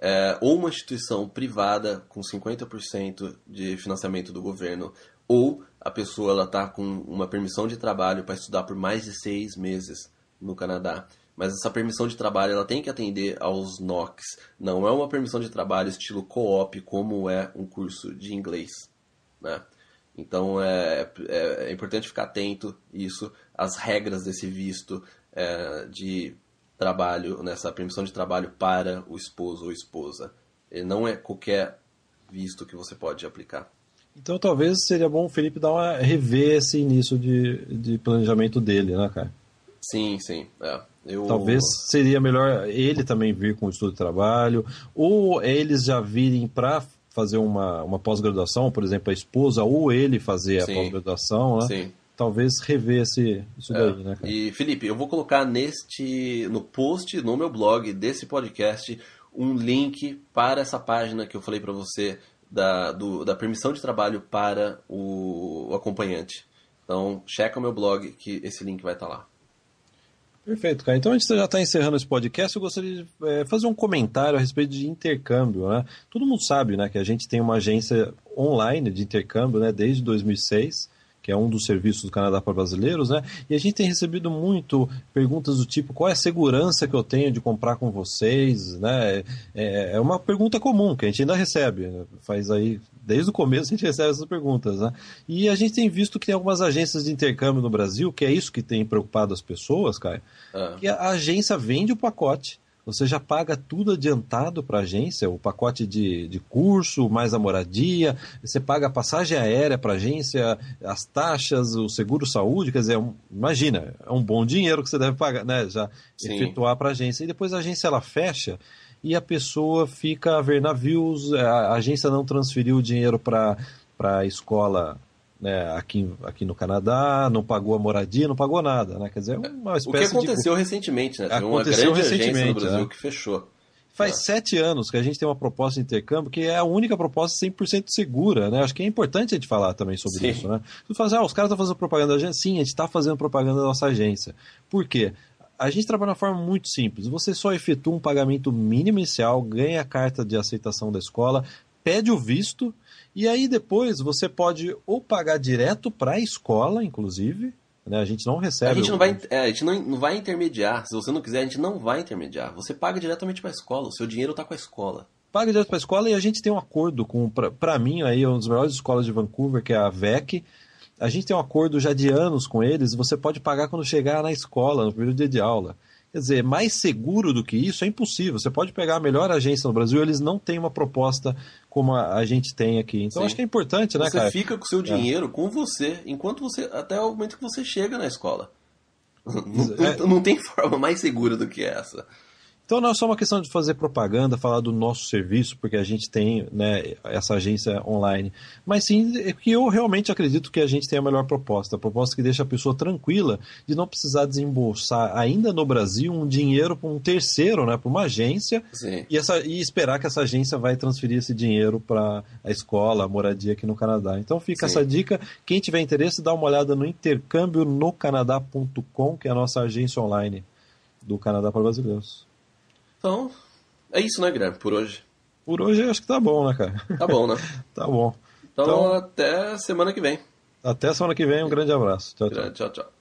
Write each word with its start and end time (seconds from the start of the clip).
é, 0.00 0.38
ou 0.40 0.56
uma 0.56 0.68
instituição 0.68 1.28
privada 1.28 2.04
com 2.08 2.20
50% 2.20 3.36
de 3.46 3.76
financiamento 3.76 4.32
do 4.32 4.40
governo, 4.40 4.92
ou 5.26 5.62
a 5.80 5.90
pessoa 5.90 6.44
está 6.44 6.68
com 6.68 6.82
uma 6.82 7.28
permissão 7.28 7.66
de 7.66 7.76
trabalho 7.76 8.24
para 8.24 8.34
estudar 8.34 8.62
por 8.62 8.76
mais 8.76 9.04
de 9.04 9.20
seis 9.20 9.56
meses 9.56 10.10
no 10.40 10.54
Canadá 10.54 11.06
mas 11.38 11.52
essa 11.52 11.70
permissão 11.70 12.08
de 12.08 12.16
trabalho 12.16 12.54
ela 12.54 12.64
tem 12.64 12.82
que 12.82 12.90
atender 12.90 13.40
aos 13.40 13.78
NOCs. 13.78 14.36
Não 14.58 14.88
é 14.88 14.90
uma 14.90 15.08
permissão 15.08 15.38
de 15.38 15.48
trabalho 15.48 15.88
estilo 15.88 16.24
co-op 16.24 16.80
como 16.80 17.30
é 17.30 17.48
um 17.54 17.64
curso 17.64 18.12
de 18.12 18.34
inglês, 18.34 18.90
né? 19.40 19.62
Então 20.16 20.60
é, 20.60 21.08
é, 21.28 21.68
é 21.68 21.72
importante 21.72 22.08
ficar 22.08 22.24
atento 22.24 22.76
isso, 22.92 23.32
as 23.54 23.76
regras 23.76 24.24
desse 24.24 24.48
visto 24.48 25.00
é, 25.32 25.86
de 25.86 26.34
trabalho, 26.76 27.40
nessa 27.40 27.70
permissão 27.70 28.02
de 28.02 28.12
trabalho 28.12 28.50
para 28.58 29.04
o 29.06 29.16
esposo 29.16 29.66
ou 29.66 29.72
esposa. 29.72 30.32
Não 30.84 31.06
é 31.06 31.16
qualquer 31.16 31.78
visto 32.28 32.66
que 32.66 32.74
você 32.74 32.96
pode 32.96 33.24
aplicar. 33.24 33.70
Então 34.16 34.40
talvez 34.40 34.84
seria 34.88 35.08
bom 35.08 35.26
o 35.26 35.30
Felipe 35.30 35.60
dar 35.60 35.70
uma 35.70 35.98
rever 35.98 36.56
esse 36.56 36.80
início 36.80 37.16
de, 37.16 37.64
de 37.66 37.96
planejamento 37.96 38.60
dele, 38.60 38.96
né, 38.96 39.08
cara? 39.14 39.32
Sim, 39.90 40.18
sim. 40.20 40.46
É. 40.60 40.80
Eu... 41.06 41.26
Talvez 41.26 41.62
seria 41.90 42.20
melhor 42.20 42.68
ele 42.68 43.02
também 43.02 43.32
vir 43.32 43.56
com 43.56 43.66
o 43.66 43.70
estudo 43.70 43.92
de 43.92 43.98
trabalho, 43.98 44.64
ou 44.94 45.42
eles 45.42 45.84
já 45.84 46.00
virem 46.00 46.46
para 46.46 46.82
fazer 47.10 47.38
uma, 47.38 47.82
uma 47.82 47.98
pós-graduação, 47.98 48.70
por 48.70 48.84
exemplo, 48.84 49.10
a 49.10 49.14
esposa, 49.14 49.64
ou 49.64 49.90
ele 49.90 50.20
fazer 50.20 50.62
Sim. 50.62 50.72
a 50.72 50.74
pós-graduação, 50.74 51.58
né? 51.58 51.66
Sim. 51.66 51.92
Talvez 52.16 52.60
rever 52.60 53.02
esse, 53.02 53.44
isso 53.56 53.74
é. 53.74 53.78
daí, 53.78 54.04
né? 54.04 54.16
Cara? 54.16 54.30
E, 54.30 54.52
Felipe, 54.52 54.86
eu 54.86 54.94
vou 54.94 55.08
colocar 55.08 55.44
neste, 55.44 56.46
no 56.50 56.60
post, 56.60 57.20
no 57.22 57.36
meu 57.36 57.48
blog 57.48 57.92
desse 57.92 58.26
podcast, 58.26 58.98
um 59.34 59.54
link 59.54 60.20
para 60.34 60.60
essa 60.60 60.78
página 60.78 61.26
que 61.26 61.36
eu 61.36 61.40
falei 61.40 61.60
para 61.60 61.72
você 61.72 62.18
da, 62.50 62.92
do, 62.92 63.24
da 63.24 63.34
permissão 63.34 63.72
de 63.72 63.80
trabalho 63.80 64.20
para 64.20 64.80
o, 64.88 65.70
o 65.70 65.74
acompanhante. 65.74 66.46
Então, 66.84 67.22
checa 67.26 67.58
o 67.58 67.62
meu 67.62 67.72
blog 67.72 68.12
que 68.12 68.40
esse 68.42 68.64
link 68.64 68.82
vai 68.82 68.94
estar 68.94 69.08
lá. 69.08 69.26
Perfeito, 70.48 70.82
cara. 70.82 70.96
Então 70.96 71.12
a 71.12 71.18
gente 71.18 71.28
já 71.28 71.44
está 71.44 71.60
encerrando 71.60 71.94
esse 71.98 72.06
podcast. 72.06 72.56
Eu 72.56 72.62
gostaria 72.62 73.04
de 73.04 73.06
é, 73.22 73.44
fazer 73.44 73.66
um 73.66 73.74
comentário 73.74 74.38
a 74.38 74.40
respeito 74.40 74.70
de 74.70 74.88
intercâmbio. 74.88 75.68
Né? 75.68 75.84
Todo 76.08 76.24
mundo 76.24 76.42
sabe 76.42 76.74
né, 76.74 76.88
que 76.88 76.96
a 76.96 77.04
gente 77.04 77.28
tem 77.28 77.38
uma 77.38 77.56
agência 77.56 78.14
online 78.34 78.90
de 78.90 79.02
intercâmbio 79.02 79.60
né, 79.60 79.70
desde 79.70 80.02
2006 80.02 80.88
que 81.28 81.32
é 81.32 81.36
um 81.36 81.50
dos 81.50 81.66
serviços 81.66 82.04
do 82.04 82.10
Canadá 82.10 82.40
para 82.40 82.54
brasileiros, 82.54 83.10
né? 83.10 83.22
E 83.50 83.54
a 83.54 83.58
gente 83.58 83.74
tem 83.74 83.86
recebido 83.86 84.30
muito 84.30 84.88
perguntas 85.12 85.58
do 85.58 85.66
tipo: 85.66 85.92
qual 85.92 86.08
é 86.08 86.12
a 86.12 86.16
segurança 86.16 86.88
que 86.88 86.94
eu 86.94 87.04
tenho 87.04 87.30
de 87.30 87.38
comprar 87.38 87.76
com 87.76 87.90
vocês, 87.90 88.80
né? 88.80 89.22
É, 89.54 89.92
é 89.92 90.00
uma 90.00 90.18
pergunta 90.18 90.58
comum 90.58 90.96
que 90.96 91.04
a 91.04 91.08
gente 91.08 91.20
ainda 91.20 91.36
recebe. 91.36 91.86
Né? 91.86 92.06
Faz 92.22 92.50
aí 92.50 92.80
desde 93.02 93.28
o 93.28 93.32
começo 93.32 93.64
a 93.64 93.76
gente 93.76 93.84
recebe 93.84 94.08
essas 94.08 94.24
perguntas, 94.24 94.80
né? 94.80 94.90
E 95.28 95.50
a 95.50 95.54
gente 95.54 95.74
tem 95.74 95.90
visto 95.90 96.18
que 96.18 96.24
tem 96.24 96.34
algumas 96.34 96.62
agências 96.62 97.04
de 97.04 97.12
intercâmbio 97.12 97.60
no 97.60 97.68
Brasil, 97.68 98.10
que 98.10 98.24
é 98.24 98.32
isso 98.32 98.50
que 98.50 98.62
tem 98.62 98.82
preocupado 98.82 99.34
as 99.34 99.42
pessoas, 99.42 99.98
Caio, 99.98 100.22
ah. 100.54 100.76
que 100.80 100.88
a 100.88 101.10
agência 101.10 101.58
vende 101.58 101.92
o 101.92 101.96
pacote 101.96 102.58
você 102.88 103.06
já 103.06 103.20
paga 103.20 103.54
tudo 103.54 103.92
adiantado 103.92 104.62
para 104.62 104.78
a 104.78 104.80
agência, 104.80 105.28
o 105.28 105.38
pacote 105.38 105.86
de, 105.86 106.26
de 106.26 106.40
curso, 106.40 107.06
mais 107.10 107.34
a 107.34 107.38
moradia, 107.38 108.16
você 108.42 108.58
paga 108.58 108.86
a 108.86 108.90
passagem 108.90 109.36
aérea 109.36 109.76
para 109.76 109.92
a 109.92 109.96
agência, 109.96 110.58
as 110.82 111.04
taxas, 111.04 111.74
o 111.74 111.86
seguro-saúde, 111.86 112.72
quer 112.72 112.78
dizer, 112.78 112.96
um, 112.96 113.12
imagina, 113.30 113.94
é 114.06 114.10
um 114.10 114.22
bom 114.22 114.46
dinheiro 114.46 114.82
que 114.82 114.88
você 114.88 114.98
deve 114.98 115.18
pagar, 115.18 115.44
né, 115.44 115.68
já 115.68 115.90
Sim. 116.16 116.34
efetuar 116.34 116.76
para 116.76 116.88
a 116.88 116.92
agência. 116.92 117.24
E 117.24 117.26
depois 117.26 117.52
a 117.52 117.58
agência 117.58 117.88
ela 117.88 118.00
fecha 118.00 118.58
e 119.04 119.14
a 119.14 119.20
pessoa 119.20 119.86
fica 119.86 120.38
a 120.38 120.40
ver 120.40 120.62
navios, 120.62 121.34
a 121.34 121.74
agência 121.74 122.08
não 122.08 122.24
transferiu 122.24 122.76
o 122.76 122.82
dinheiro 122.82 123.18
para 123.18 123.58
a 123.98 124.24
escola 124.24 124.98
né, 125.40 125.72
aqui, 125.76 126.10
aqui 126.22 126.44
no 126.44 126.54
Canadá, 126.54 127.28
não 127.30 127.44
pagou 127.44 127.74
a 127.74 127.78
moradia, 127.78 128.26
não 128.26 128.34
pagou 128.34 128.60
nada, 128.60 128.98
né? 128.98 129.08
Quer 129.08 129.20
dizer, 129.20 129.38
uma 129.38 129.76
espécie 129.76 129.88
O 129.88 129.92
que 129.92 130.16
aconteceu 130.16 130.54
de... 130.54 130.58
recentemente, 130.58 131.20
né? 131.20 131.28
Teve 131.28 131.44
uma 131.44 131.62
grande 131.62 132.00
agência 132.00 132.46
no 132.46 132.54
Brasil 132.54 132.80
né? 132.80 132.86
que 132.86 132.96
fechou. 132.96 133.48
Faz 133.98 134.12
é. 134.12 134.16
sete 134.16 134.56
anos 134.56 134.90
que 134.90 134.96
a 134.96 135.02
gente 135.02 135.18
tem 135.18 135.26
uma 135.26 135.34
proposta 135.34 135.80
de 135.80 135.84
intercâmbio 135.84 136.30
que 136.30 136.42
é 136.42 136.56
a 136.56 136.62
única 136.62 136.96
proposta 136.96 137.44
100% 137.44 137.84
segura, 137.88 138.48
né? 138.48 138.62
Acho 138.62 138.74
que 138.74 138.82
é 138.82 138.86
importante 138.86 139.34
a 139.34 139.36
gente 139.36 139.48
falar 139.48 139.74
também 139.74 139.96
sobre 139.96 140.20
Sim. 140.20 140.28
isso, 140.28 140.48
né? 140.48 140.60
Tu 140.86 140.94
fala 140.94 141.08
assim, 141.08 141.16
ah, 141.16 141.24
os 141.24 141.32
caras 141.32 141.48
estão 141.48 141.58
fazendo 141.58 141.76
propaganda 141.76 142.12
da 142.12 142.14
agência. 142.14 142.40
Sim, 142.40 142.54
a 142.54 142.58
gente 142.58 142.68
está 142.68 142.86
fazendo 142.86 143.16
propaganda 143.16 143.60
da 143.60 143.66
nossa 143.66 143.86
agência. 143.86 144.36
Por 144.70 144.86
quê? 144.86 145.12
A 145.58 145.68
gente 145.68 145.84
trabalha 145.84 146.10
de 146.10 146.10
uma 146.10 146.16
forma 146.16 146.40
muito 146.40 146.68
simples. 146.68 147.08
Você 147.08 147.34
só 147.34 147.52
efetua 147.52 147.92
um 147.92 147.98
pagamento 147.98 148.52
mínimo 148.52 149.00
inicial, 149.00 149.42
ganha 149.42 149.80
a 149.80 149.84
carta 149.84 150.24
de 150.24 150.36
aceitação 150.36 150.92
da 150.92 151.00
escola, 151.00 151.44
pede 151.82 152.12
o 152.12 152.16
visto, 152.16 152.72
e 153.14 153.26
aí 153.26 153.48
depois 153.48 153.98
você 154.00 154.28
pode 154.28 154.76
ou 154.86 155.00
pagar 155.00 155.38
direto 155.38 155.90
para 155.90 156.12
a 156.12 156.20
escola, 156.20 156.84
inclusive, 156.84 157.52
né? 157.88 157.98
A 157.98 158.04
gente 158.04 158.26
não 158.26 158.36
recebe. 158.36 158.72
A 158.72 158.74
gente 158.74 158.90
não 158.90 158.98
vai, 158.98 159.18
é, 159.30 159.40
a 159.40 159.46
gente 159.46 159.64
não, 159.64 159.82
não 159.82 159.98
vai 159.98 160.16
intermediar. 160.16 160.86
Se 160.86 160.94
você 160.94 161.10
não 161.10 161.22
quiser, 161.22 161.40
a 161.40 161.44
gente 161.44 161.58
não 161.58 161.78
vai 161.78 162.00
intermediar. 162.00 162.54
Você 162.54 162.74
paga 162.74 163.00
diretamente 163.00 163.40
para 163.40 163.50
a 163.50 163.52
escola. 163.52 163.88
O 163.88 163.92
seu 163.92 164.06
dinheiro 164.06 164.32
está 164.32 164.44
com 164.44 164.52
a 164.52 164.56
escola. 164.56 165.08
Paga 165.32 165.52
direto 165.52 165.68
para 165.68 165.76
a 165.76 165.78
escola 165.78 166.08
e 166.10 166.14
a 166.14 166.20
gente 166.20 166.42
tem 166.42 166.52
um 166.52 166.58
acordo 166.58 167.04
com, 167.04 167.30
para 167.30 167.78
mim, 167.78 168.02
aí, 168.02 168.24
uma 168.26 168.36
das 168.36 168.46
melhores 168.46 168.74
escolas 168.74 169.04
de 169.04 169.12
Vancouver, 169.12 169.62
que 169.62 169.72
é 169.72 169.76
a 169.76 169.90
VEC. 169.90 170.44
A 170.98 171.08
gente 171.08 171.26
tem 171.26 171.36
um 171.36 171.40
acordo 171.40 171.78
já 171.78 171.92
de 171.92 172.08
anos 172.08 172.46
com 172.46 172.62
eles. 172.62 172.94
Você 172.94 173.16
pode 173.16 173.40
pagar 173.40 173.68
quando 173.68 173.84
chegar 173.84 174.22
na 174.22 174.32
escola, 174.32 174.84
no 174.84 174.92
primeiro 174.92 175.14
dia 175.14 175.28
de 175.28 175.40
aula. 175.40 175.76
Quer 176.18 176.22
dizer, 176.22 176.42
mais 176.42 176.80
seguro 176.80 177.32
do 177.32 177.44
que 177.44 177.56
isso 177.56 177.84
é 177.84 177.86
impossível. 177.86 178.40
Você 178.40 178.50
pode 178.50 178.72
pegar 178.72 178.96
a 178.96 179.00
melhor 179.00 179.30
agência 179.30 179.68
no 179.68 179.72
Brasil, 179.72 180.02
eles 180.02 180.18
não 180.18 180.36
têm 180.36 180.58
uma 180.58 180.70
proposta 180.70 181.36
como 181.70 181.94
a, 181.94 182.24
gente 182.24 182.56
tem 182.56 182.80
aqui. 182.80 183.04
Então 183.04 183.22
Sim. 183.22 183.26
acho 183.26 183.36
que 183.36 183.40
é 183.40 183.44
importante, 183.44 183.96
né, 183.96 184.04
você 184.04 184.16
cara? 184.16 184.30
Você 184.30 184.38
fica 184.38 184.58
com 184.58 184.64
o 184.64 184.66
seu 184.66 184.80
é. 184.80 184.82
dinheiro 184.82 185.26
é. 185.26 185.28
com 185.28 185.48
você, 185.48 186.00
enquanto 186.04 186.40
você. 186.40 186.68
até 186.72 187.00
o 187.00 187.10
momento 187.10 187.36
que 187.36 187.42
você 187.42 187.64
chega 187.64 187.96
na 187.96 188.06
escola. 188.06 188.50
Não, 189.24 189.86
é. 189.86 189.96
não 190.04 190.20
tem 190.20 190.38
forma 190.38 190.76
mais 190.76 190.98
segura 190.98 191.36
do 191.36 191.46
que 191.46 191.62
essa. 191.62 192.04
Então 192.68 192.82
não 192.82 192.90
é 192.90 192.94
só 192.94 193.06
uma 193.06 193.16
questão 193.16 193.40
de 193.40 193.48
fazer 193.48 193.72
propaganda, 193.72 194.36
falar 194.36 194.60
do 194.60 194.70
nosso 194.70 195.06
serviço, 195.06 195.56
porque 195.56 195.74
a 195.74 195.82
gente 195.82 196.10
tem 196.10 196.46
né, 196.52 196.96
essa 197.02 197.32
agência 197.32 197.82
online, 197.88 198.30
mas 198.66 198.84
sim 198.84 199.16
é 199.16 199.32
que 199.32 199.50
eu 199.50 199.68
realmente 199.68 200.12
acredito 200.12 200.52
que 200.52 200.60
a 200.60 200.66
gente 200.66 200.86
tem 200.86 200.98
a 200.98 201.02
melhor 201.02 201.24
proposta, 201.24 201.76
a 201.76 201.78
proposta 201.78 202.14
que 202.14 202.22
deixa 202.22 202.42
a 202.42 202.46
pessoa 202.46 202.74
tranquila 202.74 203.40
de 203.66 203.74
não 203.74 203.86
precisar 203.86 204.26
desembolsar 204.26 205.16
ainda 205.16 205.50
no 205.50 205.64
Brasil 205.64 206.12
um 206.12 206.28
dinheiro 206.28 206.76
para 206.76 206.90
um 206.90 206.98
terceiro, 206.98 207.64
né, 207.64 207.78
para 207.78 207.88
uma 207.88 208.02
agência, 208.02 208.62
e, 209.08 209.16
essa, 209.16 209.38
e 209.38 209.58
esperar 209.60 209.98
que 209.98 210.06
essa 210.06 210.20
agência 210.20 210.58
vai 210.58 210.76
transferir 210.76 211.16
esse 211.16 211.32
dinheiro 211.32 211.80
para 211.80 212.22
a 212.44 212.50
escola, 212.50 213.04
a 213.04 213.08
moradia 213.08 213.54
aqui 213.54 213.64
no 213.64 213.74
Canadá. 213.74 214.18
Então 214.18 214.38
fica 214.38 214.68
sim. 214.68 214.74
essa 214.74 214.84
dica, 214.84 215.18
quem 215.46 215.58
tiver 215.58 215.80
interesse 215.80 216.20
dá 216.20 216.34
uma 216.34 216.44
olhada 216.44 216.76
no 216.76 216.84
intercâmbio 216.84 217.64
no 217.64 217.90
canadá.com, 217.90 219.16
que 219.16 219.26
é 219.26 219.30
a 219.30 219.34
nossa 219.34 219.62
agência 219.62 220.02
online 220.02 220.44
do 221.00 221.16
Canadá 221.16 221.50
para 221.50 221.62
brasileiros. 221.62 222.27
Então, 222.98 223.30
é 223.92 224.00
isso, 224.00 224.20
né, 224.20 224.30
Guilherme, 224.30 224.58
por 224.58 224.72
hoje. 224.72 225.04
Por 225.44 225.62
hoje 225.62 225.82
acho 225.88 226.02
que 226.02 226.06
tá 226.06 226.20
bom, 226.20 226.48
né, 226.48 226.56
cara? 226.56 226.98
Tá 226.98 227.06
bom, 227.06 227.26
né? 227.26 227.36
tá 227.74 227.86
bom. 227.86 228.14
Então, 228.52 228.64
então, 228.64 228.92
até 228.92 229.56
semana 229.58 229.92
que 229.92 230.00
vem. 230.00 230.18
Até 230.62 230.92
semana 230.92 231.14
que 231.14 231.24
vem, 231.24 231.44
um 231.44 231.48
grande 231.48 231.72
abraço. 231.72 232.14
Tchau, 232.16 232.28
tchau. 232.28 232.50
Tchau, 232.50 232.70
tchau. 232.70 232.97